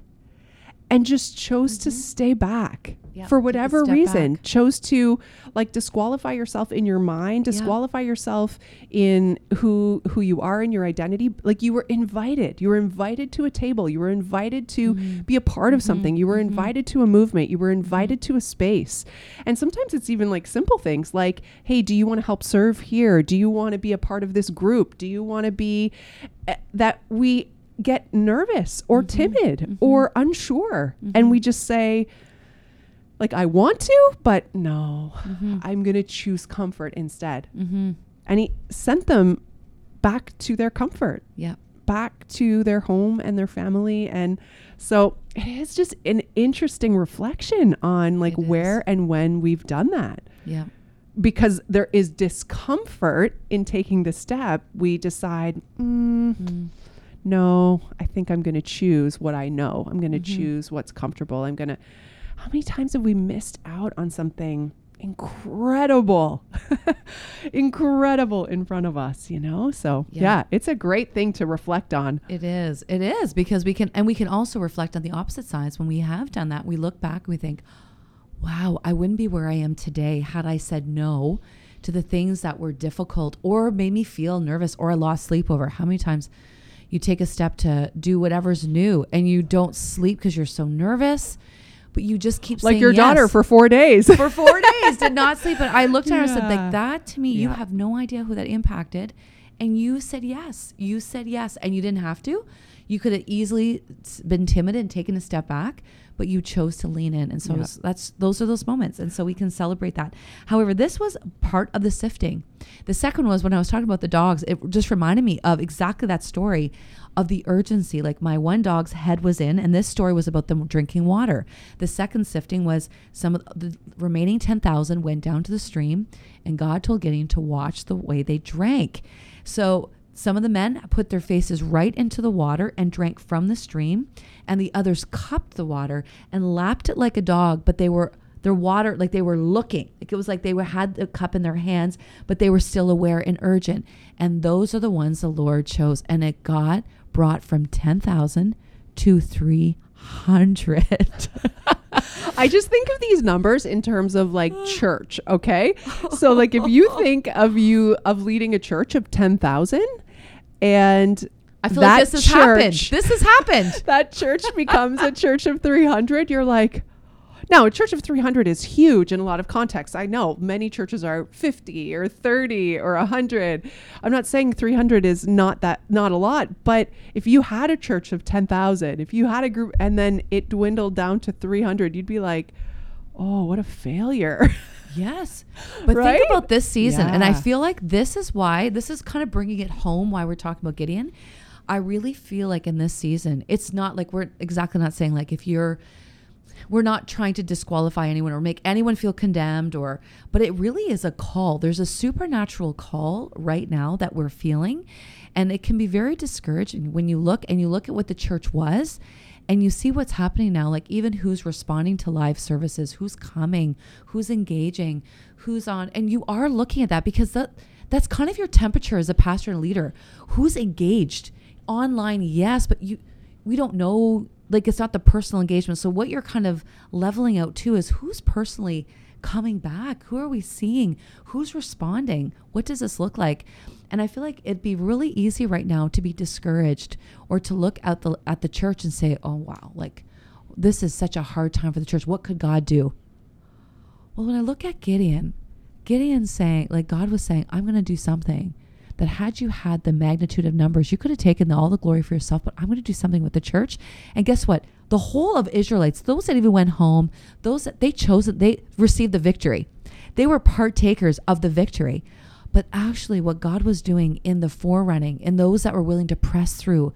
and 0.91 1.07
just 1.07 1.37
chose 1.37 1.79
to 1.79 1.91
mm-hmm. 1.91 1.99
stay 1.99 2.35
back 2.35 2.97
Yeah, 3.17 3.27
for 3.29 3.41
whatever 3.41 3.83
reason 3.85 4.35
back. 4.35 4.43
chose 4.43 4.79
to 4.81 5.19
like 5.55 5.73
disqualify 5.73 6.33
yourself 6.33 6.71
in 6.71 6.85
your 6.85 6.99
mind 6.99 7.47
Yeah. 7.47 7.53
disqualify 7.53 8.01
yourself 8.01 8.59
in 8.91 9.39
who 9.57 10.03
who 10.11 10.21
you 10.21 10.43
are 10.43 10.63
in 10.63 10.71
your 10.71 10.85
identity. 10.85 11.31
Like 11.43 11.63
you 11.63 11.73
were 11.73 11.87
invited. 11.89 12.61
You 12.61 12.69
were 12.69 12.77
invited 12.77 13.33
to 13.33 13.47
a 13.47 13.51
table. 13.51 13.89
You 13.89 14.01
were 14.01 14.11
invited 14.11 14.69
to 14.69 14.95
Mm-hmm. 14.95 15.21
be 15.23 15.35
a 15.37 15.41
part 15.41 15.73
of 15.73 15.83
something. 15.83 16.17
You 16.17 16.27
were 16.27 16.39
invited 16.39 16.87
to 16.89 17.03
a 17.03 17.07
movement. 17.07 17.49
You 17.49 17.57
were 17.59 17.71
invited 17.71 18.21
to 18.23 18.37
a 18.37 18.41
space. 18.41 19.05
And 19.47 19.59
sometimes 19.59 19.95
it's 19.95 20.11
even 20.11 20.29
like 20.29 20.47
simple 20.47 20.77
things 20.79 21.15
like 21.15 21.41
hey 21.65 21.81
do 21.83 21.95
you 21.95 22.07
want 22.07 22.21
to 22.21 22.27
help 22.27 22.43
serve 22.43 22.81
here? 22.81 23.23
Do 23.23 23.37
you 23.37 23.49
want 23.49 23.73
to 23.73 23.79
be 23.79 23.93
a 23.93 23.99
part 23.99 24.23
of 24.25 24.35
this 24.35 24.51
group? 24.51 24.99
Do 24.99 25.07
you 25.07 25.23
want 25.23 25.47
to 25.47 25.53
be 25.53 25.91
eh, 26.47 26.57
that 26.75 27.01
we 27.09 27.49
get 27.83 28.13
nervous 28.13 28.83
or 28.89 29.03
Mm-hmm. 29.03 29.17
timid 29.17 29.79
or 29.81 30.13
unsure. 30.17 30.95
And 31.15 31.31
we 31.31 31.41
just 31.41 31.65
say 31.65 32.07
like 33.19 33.33
I 33.33 33.47
want 33.47 33.81
to, 33.81 34.13
but 34.23 34.53
no, 34.55 35.13
I'm 35.63 35.83
going 35.83 35.95
to 35.95 36.03
choose 36.03 36.45
comfort 36.47 36.93
instead. 36.95 37.49
Mm-hmm. 37.57 37.93
And 38.27 38.41
he 38.41 38.53
sent 38.71 39.07
them 39.07 39.43
back 40.03 40.37
to 40.39 40.57
their 40.57 40.71
comfort, 40.71 41.23
Yeah. 41.37 41.55
back 41.87 42.27
to 42.29 42.63
their 42.65 42.81
home 42.81 43.21
and 43.21 43.39
their 43.39 43.47
family. 43.47 44.09
And 44.09 44.41
so 44.77 45.17
it 45.35 45.47
is 45.47 45.75
just 45.75 45.95
an 46.05 46.23
interesting 46.35 46.97
reflection 46.97 47.77
on 47.83 48.21
like 48.21 48.35
It 48.35 48.43
is. 48.43 48.47
where 48.49 48.85
and 48.87 49.09
when 49.09 49.41
we've 49.41 49.65
done 49.65 49.91
that. 49.91 50.21
Yeah. 50.45 50.65
Because 51.19 51.61
there 51.69 51.89
is 51.95 52.11
discomfort 52.11 53.41
in 53.49 53.65
taking 53.65 54.03
the 54.03 54.13
step, 54.13 54.63
we 54.75 54.99
decide, 54.99 55.63
mm, 55.79 56.35
Mm. 56.35 56.69
no, 57.25 57.81
I 57.99 58.05
think 58.05 58.31
I'm 58.31 58.43
going 58.43 58.55
to 58.55 58.63
choose 58.63 59.19
what 59.21 59.35
I 59.35 59.49
know. 59.49 59.87
I'm 59.91 59.99
going 60.01 60.13
to 60.13 60.21
Mhm. 60.21 60.25
choose 60.37 60.71
what's 60.71 60.93
comfortable. 60.93 61.45
I'm 61.45 61.55
going 61.55 61.69
to. 61.69 61.79
How 62.37 62.47
many 62.47 62.63
times 62.63 62.93
have 62.93 63.03
we 63.03 63.15
missed 63.15 63.59
out 63.67 63.93
on 63.97 64.11
something 64.11 64.73
incredible, 64.99 66.43
incredible 67.53 68.45
in 68.47 68.65
front 68.65 68.87
of 68.87 68.97
us, 68.97 69.31
you 69.31 69.41
know? 69.41 69.71
So, 69.71 70.07
Yeah. 70.11 70.23
yeah. 70.23 70.43
it's 70.51 70.69
a 70.69 70.75
great 70.75 71.13
thing 71.13 71.33
to 71.35 71.47
reflect 71.47 71.93
on. 71.95 72.21
It 72.29 72.43
is. 72.43 72.85
It 72.89 73.03
is 73.03 73.35
because 73.35 73.65
we 73.65 73.75
can, 73.75 73.91
and 73.95 74.07
we 74.07 74.15
can 74.15 74.29
also 74.29 74.59
reflect 74.61 74.97
on 74.97 75.03
the 75.03 75.11
opposite 75.11 75.45
sides 75.47 75.79
when 75.79 75.89
we 75.89 76.01
have 76.01 76.31
done 76.31 76.49
that. 76.51 76.65
We 76.65 76.77
look 76.77 77.01
back 77.01 77.23
and 77.27 77.29
we 77.29 77.37
think, 77.37 77.63
wow, 78.43 78.79
I 78.85 78.93
wouldn't 78.93 79.19
be 79.19 79.29
where 79.29 79.49
I 79.49 79.55
am 79.55 79.75
today 79.75 80.21
had 80.21 80.47
I 80.47 80.57
said 80.57 80.87
no 80.89 81.41
to 81.83 81.93
the 81.93 82.03
things 82.03 82.41
that 82.43 82.59
were 82.59 82.73
difficult 82.73 83.37
or 83.43 83.71
made 83.71 83.93
me 83.93 84.03
feel 84.05 84.41
nervous 84.41 84.75
or 84.77 84.91
I 84.91 84.95
lost 84.95 85.27
sleep 85.27 85.51
over. 85.51 85.69
How 85.69 85.85
many 85.85 85.99
times 85.99 86.29
you 86.89 86.99
take 86.99 87.21
a 87.21 87.27
step 87.27 87.57
to 87.59 87.91
do 87.99 88.19
whatever's 88.21 88.67
new 88.67 89.05
and 89.13 89.29
you 89.29 89.43
don't 89.43 89.75
sleep 89.75 90.19
because 90.19 90.37
you're 90.37 90.47
so 90.47 90.65
nervous, 90.67 91.37
but 91.97 92.03
you 92.05 92.19
just 92.19 92.43
keep 92.43 92.63
Like 92.63 92.79
your 92.79 92.93
daughter 92.93 93.27
for 93.27 93.43
four 93.43 93.71
days. 93.71 94.15
for 94.15 94.29
four 94.29 94.61
days 94.61 94.99
did 94.99 95.15
not 95.15 95.39
sleep. 95.39 95.59
And 95.61 95.75
I 95.75 95.87
looked 95.87 96.09
at 96.11 96.17
her 96.19 96.25
and 96.25 96.31
said, 96.31 96.45
like 96.47 96.71
that 96.73 97.07
to 97.07 97.21
me, 97.21 97.31
you 97.31 97.49
have 97.49 97.73
no 97.73 97.97
idea 97.97 98.25
who 98.25 98.35
that 98.35 98.47
impacted. 98.47 99.15
And 99.59 99.79
you 99.79 99.99
said 100.01 100.23
yes. 100.23 100.75
You 100.77 101.01
said 101.01 101.27
yes. 101.27 101.57
And 101.63 101.75
you 101.75 101.81
didn't 101.81 102.01
have 102.01 102.23
to. 102.25 102.45
You 102.87 103.01
could 103.01 103.13
have 103.15 103.25
easily 103.27 103.83
been 104.29 104.45
timid 104.45 104.77
and 104.77 104.91
taken 104.91 105.17
a 105.17 105.23
step 105.23 105.49
back, 105.49 105.83
but 106.19 106.29
you 106.29 106.43
chose 106.43 106.77
to 106.77 106.87
lean 106.89 107.15
in. 107.15 107.31
And 107.31 107.43
so 107.43 107.55
Yeah. 107.55 107.61
it's- 107.61 107.81
that's 107.83 108.11
those 108.19 108.43
are 108.43 108.47
those 108.47 108.67
moments. 108.67 108.99
And 108.99 109.11
so 109.11 109.25
we 109.25 109.33
can 109.33 109.51
celebrate 109.51 109.95
that. 109.95 110.13
However, 110.47 110.75
this 110.75 111.01
was 111.01 111.17
part 111.41 111.71
of 111.73 111.83
the 111.83 111.91
sifting. 111.91 112.43
The 112.85 112.93
second 112.95 113.27
was 113.27 113.43
when 113.43 113.55
I 113.55 113.59
was 113.59 113.69
talking 113.69 113.85
about 113.85 114.03
the 114.03 114.09
dogs, 114.09 114.45
it 114.47 114.59
just 114.69 114.91
reminded 114.91 115.25
me 115.25 115.41
of 115.43 115.61
exactly 115.61 116.07
that 116.09 116.23
story 116.23 116.71
of 117.17 117.29
the 117.29 117.43
urgency. 117.47 118.03
Like 118.03 118.21
my 118.21 118.37
one 118.39 118.63
dog's 118.63 118.93
head 118.93 119.23
was 119.25 119.41
in, 119.41 119.59
and 119.59 119.75
this 119.75 119.87
story 119.89 120.13
was 120.13 120.29
about 120.29 120.49
them 120.49 120.67
drinking 120.67 121.05
water. 121.05 121.47
The 121.79 121.87
second 121.87 122.27
sifting 122.27 122.65
was 122.65 122.89
some 123.13 123.35
of 123.35 123.43
the 123.55 123.77
remaining 123.97 124.39
10,000 124.39 125.03
went 125.03 125.25
down 125.25 125.43
to 125.45 125.53
the 125.53 125.59
stream, 125.59 126.07
and 126.45 126.59
God 126.59 126.83
told 126.83 127.01
Gideon 127.01 127.29
to 127.29 127.41
watch 127.41 127.85
the 127.85 127.97
way 127.97 128.23
they 128.23 128.39
drank. 128.39 129.03
So 129.45 129.91
some 130.15 130.37
of 130.37 130.43
the 130.43 130.49
men 130.49 130.83
put 130.89 131.11
their 131.11 131.21
faces 131.21 131.63
right 131.63 131.95
into 131.95 132.23
the 132.23 132.31
water 132.31 132.73
and 132.77 132.91
drank 132.91 133.21
from 133.21 133.49
the 133.49 133.57
stream, 133.57 134.09
and 134.47 134.61
the 134.61 134.73
others 134.75 135.05
cupped 135.05 135.55
the 135.55 135.67
water 135.67 136.05
and 136.33 136.55
lapped 136.55 136.89
it 136.89 136.97
like 136.97 137.17
a 137.17 137.23
dog, 137.23 137.65
but 137.65 137.79
they 137.79 137.89
were 137.89 138.13
their 138.47 138.55
water 138.55 138.97
like 138.97 139.11
they 139.11 139.23
were 139.23 139.37
looking 139.37 139.91
like 140.01 140.13
it 140.13 140.15
was 140.15 140.29
like 140.29 140.43
they 140.43 140.55
were 140.55 140.63
had 140.63 140.95
the 140.95 141.09
cup 141.09 141.35
in 141.35 141.43
their 141.43 141.57
hands 141.57 141.99
but 142.29 142.39
they 142.39 142.49
were 142.49 142.61
still 142.61 142.91
aware 142.91 143.19
and 143.19 143.37
urgent 143.43 143.85
and 144.21 144.45
those 144.45 144.73
are 144.73 144.79
the 144.79 144.89
ones 144.89 145.21
the 145.21 145.29
lord 145.29 145.67
chose 145.67 146.05
and 146.09 146.23
it 146.23 146.41
got 146.45 146.85
brought 147.17 147.43
from 147.43 147.65
10,000 147.65 148.55
to 148.95 149.21
300 149.23 149.79
I 152.37 152.47
just 152.47 152.69
think 152.69 152.89
of 152.91 153.01
these 153.01 153.23
numbers 153.23 153.65
in 153.65 153.81
terms 153.81 154.15
of 154.15 154.35
like 154.35 154.53
church, 154.67 155.19
okay? 155.27 155.75
So 156.11 156.35
like 156.35 156.55
if 156.55 156.69
you 156.69 156.95
think 156.99 157.29
of 157.29 157.57
you 157.57 157.97
of 158.05 158.25
leading 158.25 158.55
a 158.55 158.59
church 158.59 158.95
of 158.95 159.11
10,000 159.11 159.83
and 160.61 161.27
i 161.65 161.71
feel 161.71 161.81
that 161.81 161.95
like 161.95 162.03
this 162.03 162.13
has 162.13 162.27
happened. 162.27 162.75
church- 162.75 162.91
this 162.91 163.07
has 163.07 163.23
happened. 163.23 163.73
that 163.87 164.13
church 164.13 164.43
becomes 164.55 165.01
a 165.01 165.11
church 165.11 165.47
of 165.47 165.63
300, 165.63 166.29
you're 166.29 166.45
like 166.45 166.83
now, 167.49 167.65
a 167.65 167.71
church 167.71 167.93
of 167.93 168.03
300 168.03 168.49
is 168.49 168.63
huge 168.65 169.13
in 169.13 169.21
a 169.21 169.25
lot 169.25 169.39
of 169.39 169.47
contexts. 169.47 169.95
I 169.95 170.07
know 170.07 170.37
many 170.41 170.69
churches 170.69 171.05
are 171.05 171.27
50 171.31 171.95
or 171.95 172.09
30 172.09 172.79
or 172.79 172.95
100. 172.95 173.71
I'm 174.03 174.11
not 174.11 174.27
saying 174.27 174.55
300 174.55 175.07
is 175.07 175.27
not 175.27 175.61
that 175.61 175.81
not 175.89 176.11
a 176.11 176.17
lot, 176.17 176.65
but 176.65 176.89
if 177.15 177.27
you 177.27 177.43
had 177.43 177.71
a 177.71 177.77
church 177.77 178.13
of 178.13 178.25
10,000, 178.25 179.01
if 179.01 179.15
you 179.15 179.27
had 179.27 179.45
a 179.45 179.49
group 179.49 179.73
and 179.79 179.97
then 179.99 180.23
it 180.31 180.49
dwindled 180.49 180.95
down 180.97 181.21
to 181.21 181.33
300, 181.33 181.95
you'd 181.95 182.05
be 182.07 182.19
like, 182.21 182.53
"Oh, 183.15 183.45
what 183.45 183.59
a 183.59 183.65
failure." 183.65 184.51
Yes. 184.97 185.45
But 185.85 185.95
Right? 185.97 186.17
think 186.19 186.31
about 186.31 186.49
this 186.49 186.67
season. 186.67 187.07
And 187.07 187.23
I 187.23 187.35
feel 187.35 187.61
like 187.61 187.81
this 187.87 188.17
is 188.17 188.35
why, 188.35 188.71
this 188.71 188.89
is 188.89 189.03
kind 189.03 189.23
of 189.23 189.31
bringing 189.31 189.59
it 189.59 189.69
home 189.69 190.11
why 190.11 190.25
we're 190.25 190.37
talking 190.37 190.61
about 190.67 190.77
Gideon. 190.77 191.13
I 191.69 191.77
really 191.77 192.15
feel 192.15 192.49
like 192.49 192.67
in 192.67 192.79
this 192.79 192.95
season, 192.95 193.45
it's 193.47 193.75
not 193.75 193.95
like 193.95 194.15
we're 194.15 194.31
exactly 194.41 194.81
not 194.81 194.95
saying 194.95 195.15
like 195.15 195.33
if 195.33 195.47
you're, 195.47 195.79
we're 196.69 196.83
not 196.83 197.09
trying 197.09 197.35
to 197.35 197.43
disqualify 197.43 198.09
anyone 198.09 198.33
or 198.33 198.41
make 198.41 198.61
anyone 198.65 198.97
feel 198.97 199.13
condemned 199.13 199.75
or, 199.75 200.01
but 200.33 200.43
it 200.43 200.53
really 200.53 200.91
is 200.91 201.05
a 201.05 201.11
call. 201.11 201.59
There's 201.59 201.81
a 201.81 201.87
supernatural 201.87 202.75
call 202.75 203.33
right 203.37 203.71
now 203.71 203.97
that 203.97 204.15
we're 204.15 204.29
feeling. 204.29 204.87
And 205.35 205.53
it 205.53 205.63
can 205.63 205.77
be 205.77 205.87
very 205.87 206.17
discouraging 206.17 206.93
when 206.93 207.09
you 207.09 207.19
look 207.19 207.45
and 207.49 207.61
you 207.61 207.69
look 207.69 207.89
at 207.89 207.95
what 207.95 208.09
the 208.09 208.15
church 208.15 208.53
was 208.53 208.99
and 209.49 209.63
you 209.63 209.71
see 209.71 209.91
what's 209.91 210.13
happening 210.13 210.53
now 210.53 210.69
like 210.69 210.89
even 210.91 211.13
who's 211.15 211.47
responding 211.47 211.97
to 211.97 212.11
live 212.11 212.39
services 212.39 212.95
who's 212.95 213.15
coming 213.15 213.77
who's 214.07 214.31
engaging 214.31 215.03
who's 215.37 215.69
on 215.69 215.91
and 215.95 216.11
you 216.11 216.25
are 216.27 216.49
looking 216.49 216.83
at 216.83 216.89
that 216.89 217.05
because 217.05 217.33
that 217.33 217.53
that's 217.89 218.07
kind 218.07 218.29
of 218.29 218.39
your 218.39 218.49
temperature 218.49 218.99
as 218.99 219.09
a 219.09 219.15
pastor 219.15 219.53
and 219.53 219.61
leader 219.61 219.95
who's 220.29 220.57
engaged 220.57 221.31
online 221.69 222.23
yes 222.23 222.67
but 222.67 222.83
you 222.83 222.99
we 223.45 223.57
don't 223.57 223.75
know 223.75 224.27
like 224.49 224.69
it's 224.69 224.79
not 224.79 224.93
the 224.93 224.99
personal 224.99 225.41
engagement. 225.41 225.79
So 225.79 225.91
what 225.91 226.09
you're 226.09 226.23
kind 226.23 226.47
of 226.47 226.65
leveling 226.93 227.39
out 227.39 227.55
to 227.57 227.75
is 227.75 227.91
who's 227.91 228.21
personally 228.21 228.87
coming 229.23 229.59
back? 229.59 230.05
Who 230.05 230.19
are 230.19 230.29
we 230.29 230.41
seeing? 230.41 230.97
Who's 231.27 231.55
responding? 231.55 232.33
What 232.53 232.65
does 232.65 232.81
this 232.81 233.01
look 233.01 233.19
like? 233.19 233.45
And 233.91 234.01
I 234.01 234.07
feel 234.07 234.23
like 234.23 234.41
it'd 234.45 234.63
be 234.63 234.77
really 234.77 235.11
easy 235.11 235.47
right 235.47 235.67
now 235.67 235.89
to 235.89 236.01
be 236.01 236.13
discouraged 236.13 236.97
or 237.29 237.41
to 237.41 237.55
look 237.55 237.79
at 237.83 238.03
the 238.03 238.19
at 238.27 238.41
the 238.41 238.49
church 238.49 238.85
and 238.85 238.93
say, 238.93 239.17
"Oh 239.23 239.37
wow, 239.37 239.73
like 239.75 240.05
this 240.57 240.83
is 240.83 240.95
such 240.95 241.17
a 241.17 241.23
hard 241.23 241.53
time 241.53 241.73
for 241.73 241.81
the 241.81 241.87
church. 241.87 242.07
What 242.07 242.23
could 242.23 242.39
God 242.39 242.65
do?" 242.65 242.93
Well, 244.15 244.27
when 244.27 244.37
I 244.37 244.41
look 244.41 244.65
at 244.65 244.81
Gideon, 244.81 245.35
Gideon 245.85 246.27
saying, 246.27 246.69
like 246.71 246.89
God 246.89 247.11
was 247.11 247.23
saying, 247.23 247.47
"I'm 247.51 247.65
going 247.65 247.75
to 247.75 247.83
do 247.83 247.97
something." 247.97 248.55
That 248.99 249.07
had 249.07 249.41
you 249.41 249.49
had 249.51 249.85
the 249.85 249.93
magnitude 249.93 250.47
of 250.47 250.55
numbers, 250.55 250.91
you 250.91 250.99
could 250.99 251.11
have 251.11 251.19
taken 251.19 251.53
all 251.53 251.69
the 251.69 251.77
glory 251.77 252.03
for 252.03 252.15
yourself, 252.15 252.43
but 252.45 252.55
I'm 252.57 252.67
going 252.67 252.77
to 252.77 252.83
do 252.83 252.93
something 252.93 253.23
with 253.23 253.35
the 253.35 253.41
church. 253.41 253.79
And 254.15 254.25
guess 254.25 254.47
what? 254.47 254.65
The 254.89 254.99
whole 254.99 255.37
of 255.37 255.49
Israelites, 255.49 256.01
those 256.01 256.27
that 256.27 256.37
even 256.37 256.53
went 256.53 256.71
home, 256.71 257.11
those 257.43 257.65
that 257.65 257.81
they 257.81 257.93
chose 257.93 258.27
they 258.27 258.63
received 258.79 259.13
the 259.13 259.19
victory. 259.19 259.69
They 260.15 260.27
were 260.27 260.39
partakers 260.39 261.19
of 261.29 261.41
the 261.41 261.49
victory. 261.49 262.05
But 262.53 262.67
actually, 262.73 263.21
what 263.21 263.41
God 263.41 263.63
was 263.63 263.83
doing 263.83 264.21
in 264.25 264.41
the 264.41 264.49
forerunning, 264.49 265.21
in 265.21 265.37
those 265.37 265.63
that 265.65 265.75
were 265.75 265.83
willing 265.83 266.07
to 266.07 266.17
press 266.17 266.55
through, 266.55 266.95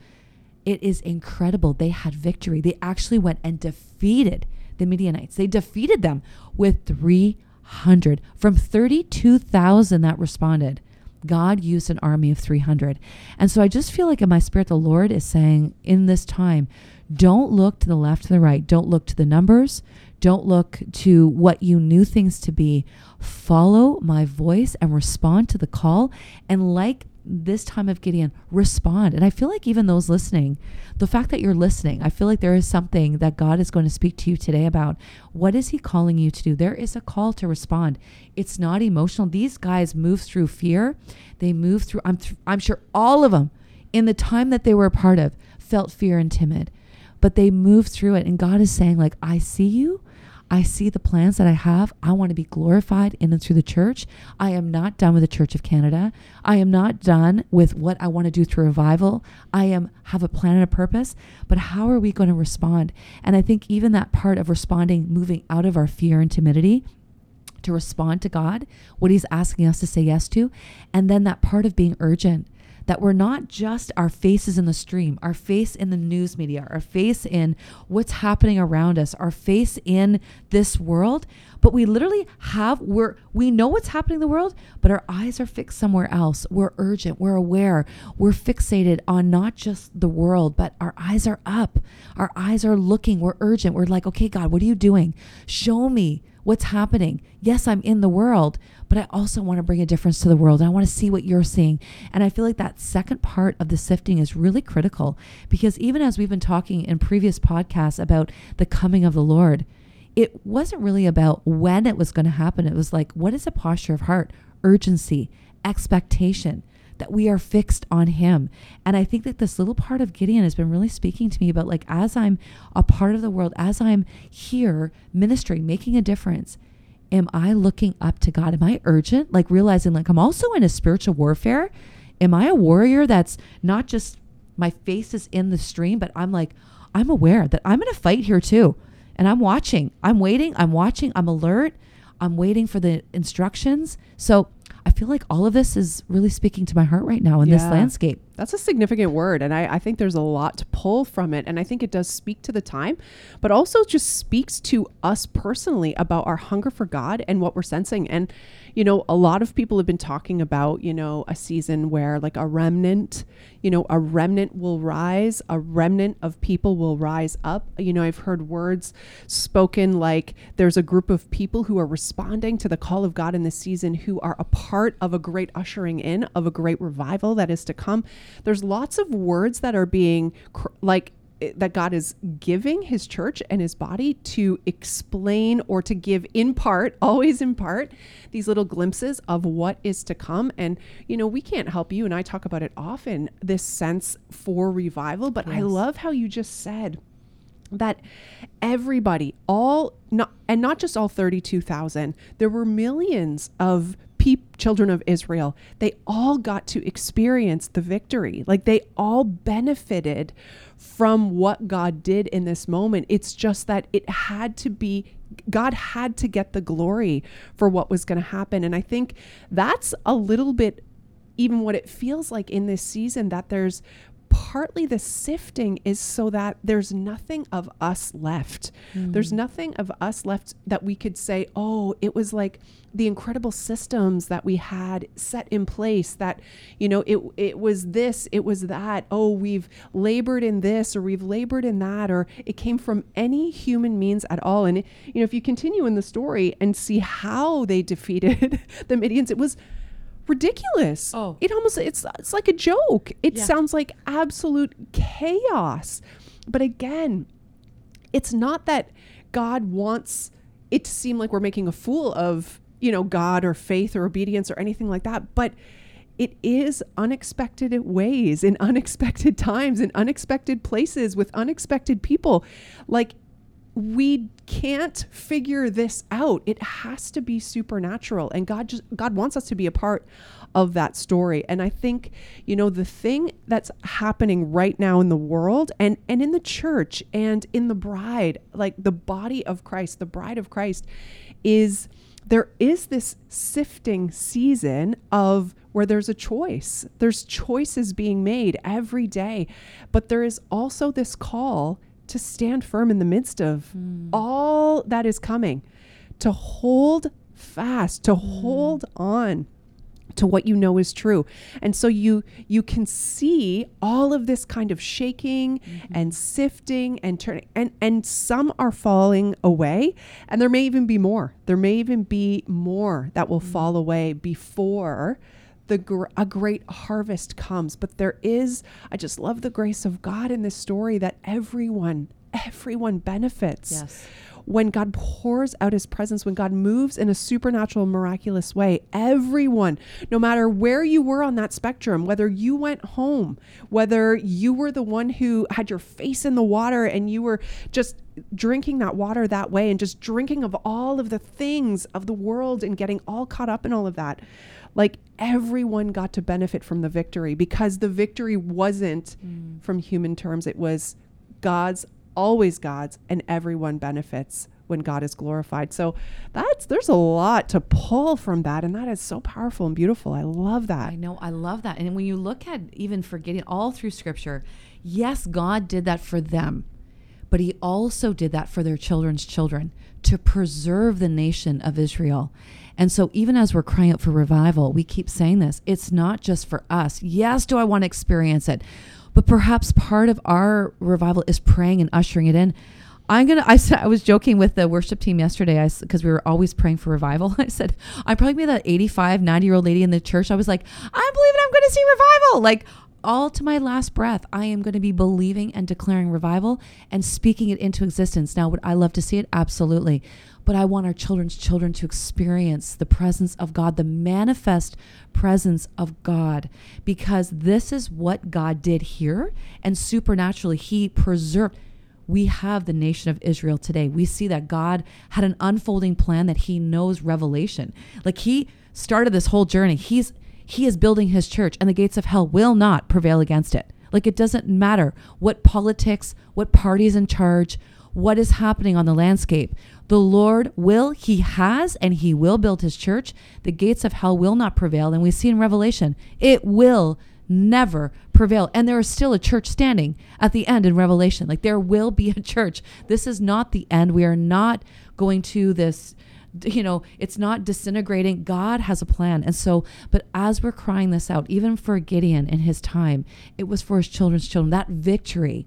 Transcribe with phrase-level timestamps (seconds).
[0.65, 1.75] it is incredible.
[1.75, 2.61] They had victory.
[2.61, 4.47] They actually went and defeated
[4.79, 5.37] the Midianites.
[5.37, 6.23] They defeated them
[6.57, 10.81] with 300 from 32,000 that responded.
[11.27, 12.99] God used an army of 300.
[13.39, 16.25] And so I just feel like in my spirit, the Lord is saying in this
[16.25, 16.69] time,
[17.13, 18.67] don't look to the left to the right.
[18.67, 19.83] Don't look to the numbers.
[20.21, 22.85] Don't look to what you knew things to be.
[23.19, 26.13] Follow my voice and respond to the call.
[26.49, 29.15] And like this time of Gideon, respond.
[29.15, 30.59] And I feel like even those listening,
[30.99, 33.85] the fact that you're listening, I feel like there is something that God is going
[33.85, 34.97] to speak to you today about.
[35.33, 36.57] What is He calling you to do?
[36.57, 37.99] There is a call to respond.
[38.37, 39.27] It's not emotional.
[39.29, 40.97] These guys move through fear.
[41.39, 43.51] They move through, I'm, th- I'm sure all of them
[43.93, 46.71] in the time that they were a part of felt fear and timid,
[47.21, 48.27] but they moved through it.
[48.27, 50.01] And God is saying, like, I see you.
[50.51, 51.93] I see the plans that I have.
[52.03, 54.07] I want to be glorified in and through the church.
[54.41, 56.13] I am not done with the Church of Canada.
[56.45, 59.25] I am not done with what I want to do through revival.
[59.55, 61.15] I am have a plan and a purpose,
[61.47, 62.93] but how are we going to respond?
[63.23, 66.85] And I think even that part of responding, moving out of our fear and timidity
[67.63, 68.67] to respond to God,
[68.99, 70.51] what he's asking us to say yes to,
[70.93, 72.49] and then that part of being urgent
[72.87, 76.67] that we're not just our faces in the stream, our face in the news media,
[76.71, 77.57] our face in
[77.89, 81.27] what's happening around us, our face in this world,
[81.61, 85.41] but we literally have we're we know what's happening in the world, but our eyes
[85.41, 86.47] are fixed somewhere else.
[86.51, 91.41] We're urgent, we're aware, we're fixated on not just the world, but our eyes are
[91.45, 91.79] up.
[92.17, 93.75] Our eyes are looking, we're urgent.
[93.75, 95.15] We're like, "Okay, God, what are you doing?
[95.47, 97.21] Show me what's happening.
[97.41, 98.59] Yes, I'm in the world,
[98.91, 100.61] but I also want to bring a difference to the world.
[100.61, 101.79] I want to see what you're seeing.
[102.13, 105.17] And I feel like that second part of the sifting is really critical
[105.49, 109.65] because even as we've been talking in previous podcasts about the coming of the Lord,
[110.17, 112.67] it wasn't really about when it was going to happen.
[112.67, 114.33] It was like, what is a posture of heart?
[114.65, 115.31] Urgency,
[115.65, 116.65] expectation
[116.99, 118.51] that we are fixed on him.
[118.85, 121.49] And I think that this little part of Gideon has been really speaking to me
[121.49, 122.41] about like as I'm
[122.75, 126.59] a part of the world, as I'm here ministering, making a difference,
[127.13, 128.55] am I looking up to God?
[128.55, 129.33] Am I urgent?
[129.33, 131.71] Like realizing like I'm also in a spiritual warfare.
[132.21, 134.19] Am I a warrior that's not just
[134.57, 136.51] my face is in the stream, but I'm like,
[136.95, 138.77] I'm aware that I'm in a fight here too.
[139.17, 139.91] And I'm watching.
[140.03, 140.55] I'm waiting.
[140.57, 141.13] I'm watching.
[141.15, 141.75] I'm alert.
[142.21, 143.97] I'm waiting for the instructions.
[144.17, 144.49] So
[145.01, 147.57] feel like all of this is really speaking to my heart right now in yeah.
[147.57, 148.21] this landscape.
[148.37, 149.41] That's a significant word.
[149.41, 151.47] And I, I, think there's a lot to pull from it.
[151.49, 152.99] And I think it does speak to the time,
[153.41, 157.63] but also just speaks to us personally about our hunger for God and what we're
[157.63, 158.11] sensing.
[158.11, 158.31] And,
[158.75, 162.19] you know, a lot of people have been talking about, you know, a season where
[162.21, 163.25] like a remnant,
[163.63, 167.69] you know, a remnant will rise, a remnant of people will rise up.
[167.79, 168.93] You know, I've heard words
[169.27, 173.35] spoken like there's a group of people who are responding to the call of God
[173.35, 176.81] in this season who are a part of a great ushering in of a great
[176.81, 178.05] revival that is to come.
[178.45, 181.13] There's lots of words that are being cr- like
[181.57, 186.55] that God is giving his church and his body to explain or to give in
[186.55, 187.93] part, always in part,
[188.31, 190.53] these little glimpses of what is to come.
[190.57, 194.17] And, you know, we can't help you, and I talk about it often this sense
[194.31, 195.31] for revival.
[195.31, 195.57] But yes.
[195.57, 197.01] I love how you just said
[197.73, 198.01] that
[198.61, 203.97] everybody, all, not, and not just all 32,000, there were millions of
[204.59, 208.45] children of Israel, they all got to experience the victory.
[208.47, 210.33] Like they all benefited
[210.77, 213.07] from what God did in this moment.
[213.09, 215.05] It's just that it had to be
[215.49, 217.23] God had to get the glory
[217.55, 218.65] for what was going to happen.
[218.65, 219.15] And I think
[219.51, 220.85] that's a little bit
[221.37, 223.83] even what it feels like in this season that there's
[224.31, 228.71] partly the sifting is so that there's nothing of us left.
[228.95, 229.13] Mm.
[229.13, 232.61] There's nothing of us left that we could say, oh, it was like
[232.95, 236.41] the incredible systems that we had set in place that,
[236.79, 239.05] you know, it, it was this, it was that.
[239.11, 243.51] Oh, we've labored in this or we've labored in that, or it came from any
[243.51, 244.65] human means at all.
[244.65, 248.97] And, you know, if you continue in the story and see how they defeated the
[248.97, 249.57] Midians, it was
[250.31, 251.13] ridiculous.
[251.13, 251.37] Oh.
[251.41, 253.13] It almost it's it's like a joke.
[253.23, 253.45] It yeah.
[253.45, 256.01] sounds like absolute chaos.
[256.49, 257.27] But again,
[258.13, 258.91] it's not that
[259.33, 260.31] God wants
[260.71, 264.07] it to seem like we're making a fool of, you know, God or faith or
[264.07, 265.53] obedience or anything like that, but
[266.17, 272.45] it is unexpected ways in unexpected times in unexpected places with unexpected people.
[272.87, 273.15] Like
[273.75, 276.43] we can't figure this out.
[276.45, 280.07] It has to be supernatural and God just God wants us to be a part
[280.55, 281.45] of that story.
[281.49, 282.11] And I think,
[282.45, 286.41] you know, the thing that's happening right now in the world and and in the
[286.41, 290.87] church and in the bride, like the body of Christ, the bride of Christ
[291.45, 291.89] is
[292.27, 296.85] there is this sifting season of where there's a choice.
[296.99, 299.47] There's choices being made every day,
[299.93, 301.79] but there is also this call
[302.11, 304.09] to stand firm in the midst of mm.
[304.13, 305.63] all that is coming,
[306.19, 308.41] to hold fast, to mm.
[308.41, 309.47] hold on
[310.17, 311.25] to what you know is true.
[311.63, 315.93] And so you you can see all of this kind of shaking mm-hmm.
[315.93, 319.95] and sifting and turning and and some are falling away
[320.29, 321.35] and there may even be more.
[321.47, 323.53] There may even be more that will mm-hmm.
[323.53, 325.19] fall away before
[325.71, 327.77] the gr- a great harvest comes.
[327.77, 332.09] But there is, I just love the grace of God in this story that everyone,
[332.35, 333.71] everyone benefits.
[333.71, 334.07] Yes.
[334.47, 339.79] When God pours out his presence, when God moves in a supernatural, miraculous way, everyone,
[340.11, 344.73] no matter where you were on that spectrum, whether you went home, whether you were
[344.73, 347.39] the one who had your face in the water and you were
[347.71, 347.97] just
[348.35, 352.13] drinking that water that way and just drinking of all of the things of the
[352.13, 354.21] world and getting all caught up in all of that
[354.75, 359.63] like everyone got to benefit from the victory because the victory wasn't mm.
[359.63, 360.47] from human terms.
[360.47, 360.97] It was
[361.41, 365.73] god's always god's and everyone benefits when god is glorified.
[365.73, 365.95] So
[366.33, 370.13] that's there's a lot to pull from that and that is so powerful and beautiful.
[370.13, 370.93] I love that.
[370.93, 371.79] I know i love that.
[371.79, 374.43] And when you look at even for Gideon all through scripture
[374.83, 376.65] yes god did that for them
[377.31, 382.33] but he also did that for their children's children to preserve the nation of Israel.
[382.81, 386.23] And so, even as we're crying out for revival, we keep saying this it's not
[386.23, 387.03] just for us.
[387.03, 388.63] Yes, do I want to experience it?
[389.13, 392.55] But perhaps part of our revival is praying and ushering it in.
[393.07, 393.45] I'm gonna.
[393.47, 396.79] I said I was joking with the worship team yesterday, because we were always praying
[396.79, 397.35] for revival.
[397.39, 400.31] I said I'm probably be that 85, 90 year old lady in the church.
[400.31, 402.41] I was like, I believe I'm going to see revival.
[402.41, 402.65] Like
[403.03, 406.61] all to my last breath, I am going to be believing and declaring revival
[406.91, 408.37] and speaking it into existence.
[408.37, 409.29] Now, would I love to see it?
[409.33, 410.03] Absolutely.
[410.45, 414.77] But I want our children's children to experience the presence of God, the manifest
[415.13, 416.49] presence of God,
[416.85, 419.33] because this is what God did here.
[419.63, 421.57] And supernaturally, He preserved.
[422.07, 423.89] We have the nation of Israel today.
[423.89, 427.73] We see that God had an unfolding plan that He knows revelation.
[428.05, 429.77] Like He started this whole journey.
[429.77, 430.13] He's
[430.51, 433.73] he is building his church, and the gates of hell will not prevail against it.
[433.93, 437.59] Like it doesn't matter what politics, what party is in charge,
[437.93, 439.55] what is happening on the landscape.
[439.89, 443.13] The Lord will, He has, and He will build His church.
[443.43, 444.93] The gates of hell will not prevail.
[444.93, 448.51] And we see in Revelation, it will never prevail.
[448.55, 451.29] And there is still a church standing at the end in Revelation.
[451.29, 452.63] Like there will be a church.
[452.87, 453.93] This is not the end.
[453.93, 454.65] We are not
[454.97, 455.95] going to this
[456.45, 458.25] you know, it's not disintegrating.
[458.25, 459.25] God has a plan.
[459.25, 463.05] And so, but as we're crying this out, even for Gideon in his time,
[463.37, 464.51] it was for his children's children.
[464.51, 465.47] That victory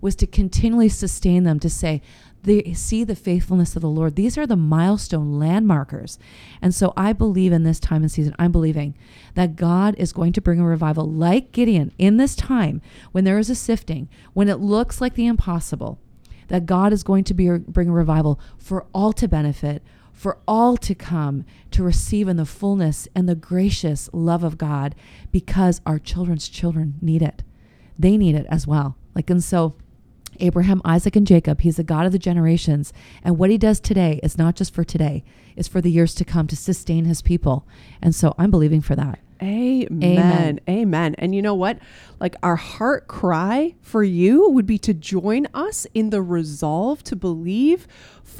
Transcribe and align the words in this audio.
was 0.00 0.14
to 0.16 0.26
continually 0.26 0.88
sustain 0.88 1.44
them 1.44 1.60
to 1.60 1.68
say, 1.68 2.00
they 2.42 2.72
see 2.72 3.04
the 3.04 3.14
faithfulness 3.14 3.76
of 3.76 3.82
the 3.82 3.88
Lord. 3.88 4.16
These 4.16 4.38
are 4.38 4.46
the 4.46 4.56
milestone 4.56 5.38
landmarkers. 5.38 6.18
And 6.62 6.74
so 6.74 6.92
I 6.96 7.12
believe 7.12 7.52
in 7.52 7.64
this 7.64 7.78
time 7.78 8.02
and 8.02 8.10
season, 8.10 8.34
I'm 8.38 8.52
believing 8.52 8.94
that 9.34 9.56
God 9.56 9.94
is 9.98 10.12
going 10.12 10.32
to 10.32 10.40
bring 10.40 10.58
a 10.58 10.64
revival 10.64 11.04
like 11.04 11.52
Gideon 11.52 11.92
in 11.98 12.16
this 12.16 12.34
time 12.34 12.80
when 13.12 13.24
there 13.24 13.38
is 13.38 13.50
a 13.50 13.54
sifting, 13.54 14.08
when 14.32 14.48
it 14.48 14.58
looks 14.58 15.00
like 15.02 15.14
the 15.14 15.26
impossible, 15.26 15.98
that 16.48 16.66
God 16.66 16.92
is 16.94 17.02
going 17.02 17.24
to 17.24 17.34
be, 17.34 17.50
bring 17.50 17.90
a 17.90 17.92
revival 17.92 18.40
for 18.58 18.86
all 18.94 19.12
to 19.12 19.28
benefit, 19.28 19.82
for 20.20 20.36
all 20.46 20.76
to 20.76 20.94
come 20.94 21.46
to 21.70 21.82
receive 21.82 22.28
in 22.28 22.36
the 22.36 22.44
fullness 22.44 23.08
and 23.14 23.26
the 23.26 23.34
gracious 23.34 24.10
love 24.12 24.44
of 24.44 24.58
God 24.58 24.94
because 25.32 25.80
our 25.86 25.98
children's 25.98 26.46
children 26.46 26.96
need 27.00 27.22
it. 27.22 27.42
They 27.98 28.18
need 28.18 28.34
it 28.34 28.44
as 28.50 28.66
well. 28.66 28.98
Like, 29.14 29.30
and 29.30 29.42
so 29.42 29.76
Abraham, 30.38 30.82
Isaac, 30.84 31.16
and 31.16 31.26
Jacob, 31.26 31.62
he's 31.62 31.76
the 31.76 31.84
God 31.84 32.04
of 32.04 32.12
the 32.12 32.18
generations. 32.18 32.92
And 33.24 33.38
what 33.38 33.48
he 33.48 33.56
does 33.56 33.80
today 33.80 34.20
is 34.22 34.36
not 34.36 34.56
just 34.56 34.74
for 34.74 34.84
today, 34.84 35.24
it's 35.56 35.68
for 35.68 35.80
the 35.80 35.90
years 35.90 36.14
to 36.16 36.24
come 36.26 36.46
to 36.48 36.56
sustain 36.56 37.06
his 37.06 37.22
people. 37.22 37.66
And 38.02 38.14
so 38.14 38.34
I'm 38.36 38.50
believing 38.50 38.82
for 38.82 38.94
that. 38.96 39.20
Amen. 39.42 40.02
Amen. 40.02 40.60
Amen. 40.68 41.14
And 41.16 41.34
you 41.34 41.40
know 41.40 41.54
what? 41.54 41.78
Like 42.18 42.36
our 42.42 42.56
heart 42.56 43.08
cry 43.08 43.74
for 43.80 44.02
you 44.02 44.50
would 44.50 44.66
be 44.66 44.76
to 44.78 44.92
join 44.92 45.46
us 45.54 45.86
in 45.94 46.10
the 46.10 46.20
resolve 46.20 47.02
to 47.04 47.16
believe 47.16 47.86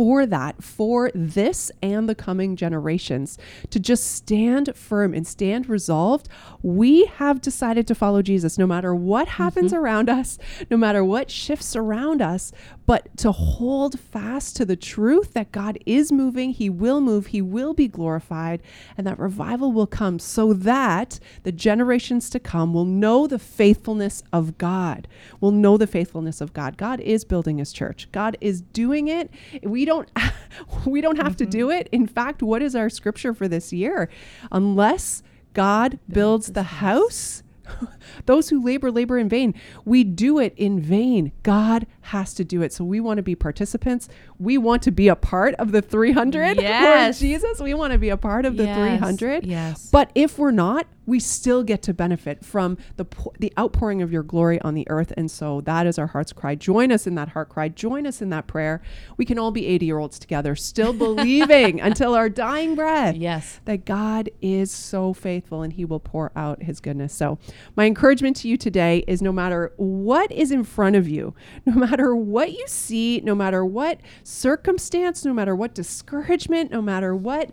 for 0.00 0.24
that, 0.24 0.64
for 0.64 1.10
this 1.14 1.70
and 1.82 2.08
the 2.08 2.14
coming 2.14 2.56
generations, 2.56 3.36
to 3.68 3.78
just 3.78 4.12
stand 4.12 4.74
firm 4.74 5.12
and 5.12 5.26
stand 5.26 5.68
resolved. 5.68 6.26
We 6.62 7.04
have 7.04 7.42
decided 7.42 7.86
to 7.88 7.94
follow 7.94 8.22
Jesus 8.22 8.56
no 8.56 8.66
matter 8.66 8.94
what 8.94 9.28
happens 9.28 9.72
mm-hmm. 9.72 9.82
around 9.82 10.08
us, 10.08 10.38
no 10.70 10.78
matter 10.78 11.04
what 11.04 11.30
shifts 11.30 11.76
around 11.76 12.22
us, 12.22 12.50
but 12.86 13.14
to 13.18 13.30
hold 13.30 14.00
fast 14.00 14.56
to 14.56 14.64
the 14.64 14.74
truth 14.74 15.34
that 15.34 15.52
God 15.52 15.78
is 15.84 16.10
moving, 16.10 16.52
He 16.52 16.70
will 16.70 17.02
move, 17.02 17.26
He 17.26 17.42
will 17.42 17.74
be 17.74 17.86
glorified, 17.86 18.62
and 18.96 19.06
that 19.06 19.18
revival 19.18 19.70
will 19.70 19.86
come 19.86 20.18
so 20.18 20.54
that 20.54 21.20
the 21.42 21.52
generations 21.52 22.30
to 22.30 22.40
come 22.40 22.72
will 22.72 22.86
know 22.86 23.26
the 23.26 23.38
faithfulness 23.38 24.22
of 24.32 24.56
God, 24.56 25.06
will 25.42 25.52
know 25.52 25.76
the 25.76 25.86
faithfulness 25.86 26.40
of 26.40 26.54
God. 26.54 26.78
God 26.78 27.00
is 27.00 27.26
building 27.26 27.58
His 27.58 27.70
church, 27.70 28.08
God 28.12 28.38
is 28.40 28.62
doing 28.62 29.08
it. 29.08 29.30
We 29.62 29.80
we 29.80 29.86
don't 29.90 30.08
we 30.86 31.00
don't 31.00 31.16
have 31.16 31.36
mm-hmm. 31.36 31.44
to 31.44 31.46
do 31.46 31.70
it. 31.70 31.88
In 31.92 32.06
fact, 32.06 32.42
what 32.42 32.62
is 32.62 32.74
our 32.74 32.88
scripture 32.88 33.34
for 33.34 33.48
this 33.48 33.72
year? 33.72 34.08
Unless 34.50 35.22
God 35.52 35.98
builds 36.08 36.52
the 36.52 36.62
house, 36.62 37.42
Those 38.26 38.48
who 38.48 38.62
labor, 38.62 38.90
labor 38.90 39.18
in 39.18 39.28
vain. 39.28 39.54
We 39.84 40.04
do 40.04 40.38
it 40.38 40.54
in 40.56 40.80
vain. 40.80 41.32
God 41.42 41.86
has 42.02 42.34
to 42.34 42.44
do 42.44 42.62
it. 42.62 42.72
So 42.72 42.84
we 42.84 43.00
want 43.00 43.18
to 43.18 43.22
be 43.22 43.34
participants. 43.34 44.08
We 44.38 44.58
want 44.58 44.82
to 44.82 44.90
be 44.90 45.08
a 45.08 45.16
part 45.16 45.54
of 45.54 45.72
the 45.72 45.82
300. 45.82 46.60
Yes. 46.70 47.20
Lord 47.20 47.30
Jesus, 47.30 47.60
we 47.60 47.74
want 47.74 47.92
to 47.92 47.98
be 47.98 48.10
a 48.10 48.16
part 48.16 48.44
of 48.44 48.56
the 48.56 48.64
Yes, 48.64 48.76
300. 48.76 49.46
yes. 49.46 49.88
But 49.90 50.10
if 50.14 50.38
we're 50.38 50.50
not, 50.50 50.86
we 51.10 51.18
still 51.18 51.64
get 51.64 51.82
to 51.82 51.92
benefit 51.92 52.44
from 52.44 52.78
the 52.96 53.04
po- 53.04 53.32
the 53.40 53.52
outpouring 53.58 54.00
of 54.00 54.12
your 54.12 54.22
glory 54.22 54.60
on 54.62 54.74
the 54.74 54.86
earth. 54.88 55.12
And 55.16 55.28
so 55.28 55.60
that 55.62 55.84
is 55.86 55.98
our 55.98 56.06
heart's 56.06 56.32
cry. 56.32 56.54
Join 56.54 56.92
us 56.92 57.04
in 57.06 57.16
that 57.16 57.30
heart 57.30 57.48
cry. 57.48 57.68
Join 57.68 58.06
us 58.06 58.22
in 58.22 58.30
that 58.30 58.46
prayer. 58.46 58.80
We 59.16 59.24
can 59.24 59.36
all 59.38 59.50
be 59.50 59.66
80 59.66 59.86
year 59.86 59.98
olds 59.98 60.18
together, 60.20 60.54
still 60.54 60.92
believing 60.92 61.80
until 61.88 62.14
our 62.14 62.28
dying 62.28 62.76
breath 62.76 63.16
Yes. 63.16 63.60
that 63.64 63.84
God 63.84 64.30
is 64.40 64.70
so 64.70 65.12
faithful 65.12 65.62
and 65.62 65.72
he 65.72 65.84
will 65.84 65.98
pour 65.98 66.30
out 66.36 66.62
his 66.62 66.78
goodness. 66.78 67.12
So, 67.12 67.38
my 67.74 67.86
encouragement 67.86 68.36
to 68.38 68.48
you 68.48 68.56
today 68.56 69.02
is 69.08 69.20
no 69.20 69.32
matter 69.32 69.72
what 69.76 70.30
is 70.30 70.52
in 70.52 70.62
front 70.62 70.94
of 70.94 71.08
you, 71.08 71.34
no 71.66 71.74
matter 71.74 72.14
what 72.14 72.52
you 72.52 72.64
see, 72.68 73.20
no 73.24 73.34
matter 73.34 73.64
what 73.64 74.00
circumstance, 74.22 75.24
no 75.24 75.32
matter 75.34 75.56
what 75.56 75.74
discouragement, 75.74 76.70
no 76.70 76.80
matter 76.80 77.16
what 77.16 77.50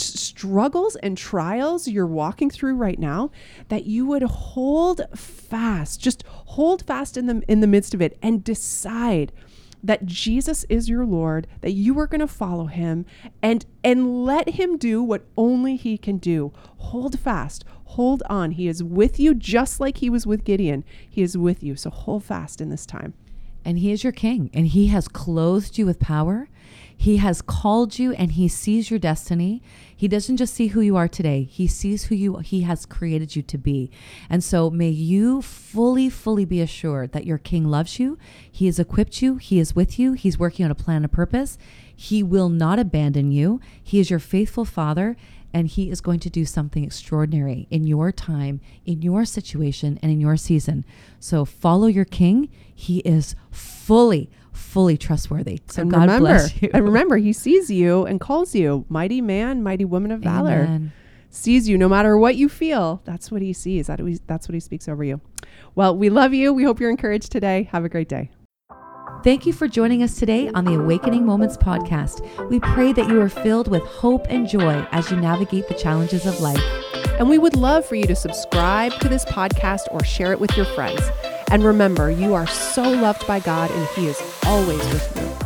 struggles 0.00 0.96
and 0.96 1.16
trials 1.16 1.88
you're 1.88 2.06
walking 2.06 2.50
through 2.50 2.76
right 2.76 2.98
now, 2.98 3.30
that 3.68 3.84
you 3.84 4.06
would 4.06 4.22
hold 4.22 5.02
fast, 5.14 6.00
just 6.00 6.24
hold 6.26 6.84
fast 6.84 7.16
in 7.16 7.26
the 7.26 7.42
in 7.48 7.60
the 7.60 7.66
midst 7.66 7.94
of 7.94 8.02
it 8.02 8.18
and 8.22 8.44
decide 8.44 9.32
that 9.82 10.06
Jesus 10.06 10.64
is 10.70 10.88
your 10.88 11.04
Lord, 11.04 11.46
that 11.60 11.72
you 11.72 11.98
are 11.98 12.06
going 12.06 12.20
to 12.22 12.26
follow 12.26 12.66
him 12.66 13.04
and 13.42 13.66
and 13.84 14.24
let 14.24 14.50
him 14.50 14.78
do 14.78 15.02
what 15.02 15.26
only 15.36 15.76
he 15.76 15.98
can 15.98 16.16
do. 16.16 16.52
Hold 16.78 17.18
fast. 17.20 17.64
Hold 17.84 18.22
on. 18.28 18.52
He 18.52 18.66
is 18.66 18.82
with 18.82 19.20
you 19.20 19.34
just 19.34 19.78
like 19.80 19.98
he 19.98 20.10
was 20.10 20.26
with 20.26 20.44
Gideon. 20.44 20.84
He 21.08 21.22
is 21.22 21.36
with 21.36 21.62
you. 21.62 21.76
So 21.76 21.90
hold 21.90 22.24
fast 22.24 22.60
in 22.60 22.70
this 22.70 22.86
time. 22.86 23.14
And 23.64 23.78
he 23.78 23.92
is 23.92 24.04
your 24.04 24.12
king, 24.12 24.50
and 24.52 24.66
he 24.66 24.88
has 24.88 25.08
clothed 25.08 25.78
you 25.78 25.86
with 25.86 25.98
power. 25.98 26.48
He 26.96 27.18
has 27.18 27.42
called 27.42 27.98
you 27.98 28.12
and 28.12 28.32
he 28.32 28.48
sees 28.48 28.90
your 28.90 28.98
destiny. 28.98 29.62
He 29.96 30.08
doesn't 30.08 30.36
just 30.36 30.54
see 30.54 30.68
who 30.68 30.80
you 30.80 30.96
are 30.96 31.08
today. 31.08 31.44
He 31.44 31.66
sees 31.66 32.04
who 32.04 32.14
you 32.14 32.36
he 32.38 32.62
has 32.62 32.86
created 32.86 33.36
you 33.36 33.42
to 33.42 33.58
be. 33.58 33.90
And 34.30 34.42
so 34.42 34.70
may 34.70 34.88
you 34.88 35.42
fully 35.42 36.08
fully 36.08 36.44
be 36.44 36.60
assured 36.60 37.12
that 37.12 37.26
your 37.26 37.38
king 37.38 37.66
loves 37.66 37.98
you. 37.98 38.18
He 38.50 38.66
has 38.66 38.78
equipped 38.78 39.22
you. 39.22 39.36
He 39.36 39.58
is 39.58 39.74
with 39.74 39.98
you. 39.98 40.12
He's 40.12 40.38
working 40.38 40.64
on 40.64 40.70
a 40.70 40.74
plan 40.76 41.02
and 41.02 41.12
purpose. 41.12 41.58
He 41.94 42.22
will 42.22 42.48
not 42.48 42.78
abandon 42.78 43.32
you. 43.32 43.60
He 43.82 44.00
is 44.00 44.10
your 44.10 44.18
faithful 44.18 44.64
father 44.64 45.16
and 45.54 45.68
he 45.68 45.88
is 45.88 46.00
going 46.00 46.18
to 46.18 46.28
do 46.28 46.44
something 46.44 46.82
extraordinary 46.82 47.68
in 47.70 47.86
your 47.86 48.10
time, 48.10 48.60
in 48.84 49.02
your 49.02 49.24
situation, 49.24 50.00
and 50.02 50.10
in 50.10 50.20
your 50.20 50.36
season. 50.36 50.84
So 51.20 51.44
follow 51.44 51.86
your 51.86 52.04
king. 52.04 52.48
He 52.74 52.98
is 52.98 53.36
fully, 53.52 54.28
fully 54.54 54.96
trustworthy. 54.96 55.60
So 55.68 55.82
and 55.82 55.90
God 55.90 56.00
remember, 56.02 56.20
bless 56.20 56.62
you. 56.62 56.70
and 56.72 56.84
remember, 56.84 57.16
he 57.16 57.32
sees 57.32 57.70
you 57.70 58.04
and 58.06 58.20
calls 58.20 58.54
you 58.54 58.84
mighty 58.88 59.20
man, 59.20 59.62
mighty 59.62 59.84
woman 59.84 60.10
of 60.10 60.20
valor. 60.20 60.62
Amen. 60.62 60.92
Sees 61.30 61.68
you 61.68 61.76
no 61.76 61.88
matter 61.88 62.16
what 62.16 62.36
you 62.36 62.48
feel. 62.48 63.02
That's 63.04 63.30
what 63.32 63.42
he 63.42 63.52
sees. 63.52 63.88
That 63.88 64.00
we, 64.00 64.20
that's 64.26 64.48
what 64.48 64.54
he 64.54 64.60
speaks 64.60 64.88
over 64.88 65.02
you. 65.02 65.20
Well, 65.74 65.96
we 65.96 66.08
love 66.08 66.32
you. 66.32 66.52
We 66.52 66.62
hope 66.62 66.78
you're 66.78 66.90
encouraged 66.90 67.32
today. 67.32 67.68
Have 67.72 67.84
a 67.84 67.88
great 67.88 68.08
day. 68.08 68.30
Thank 69.24 69.46
you 69.46 69.52
for 69.52 69.66
joining 69.66 70.02
us 70.02 70.16
today 70.16 70.50
on 70.50 70.64
the 70.64 70.74
Awakening 70.74 71.24
Moments 71.24 71.56
podcast. 71.56 72.20
We 72.50 72.60
pray 72.60 72.92
that 72.92 73.08
you 73.08 73.20
are 73.20 73.28
filled 73.28 73.68
with 73.68 73.82
hope 73.82 74.26
and 74.28 74.46
joy 74.46 74.86
as 74.92 75.10
you 75.10 75.16
navigate 75.16 75.66
the 75.66 75.74
challenges 75.74 76.26
of 76.26 76.40
life. 76.40 76.62
And 77.18 77.28
we 77.28 77.38
would 77.38 77.56
love 77.56 77.86
for 77.86 77.94
you 77.94 78.04
to 78.04 78.14
subscribe 78.14 78.92
to 79.00 79.08
this 79.08 79.24
podcast 79.24 79.86
or 79.90 80.04
share 80.04 80.32
it 80.32 80.40
with 80.40 80.54
your 80.56 80.66
friends. 80.66 81.00
And 81.48 81.64
remember, 81.64 82.10
you 82.10 82.34
are 82.34 82.46
so 82.46 82.82
loved 82.82 83.26
by 83.26 83.40
God 83.40 83.70
and 83.70 83.88
He 83.88 84.08
is 84.08 84.20
always 84.44 84.78
with 84.92 85.16
you. 85.16 85.43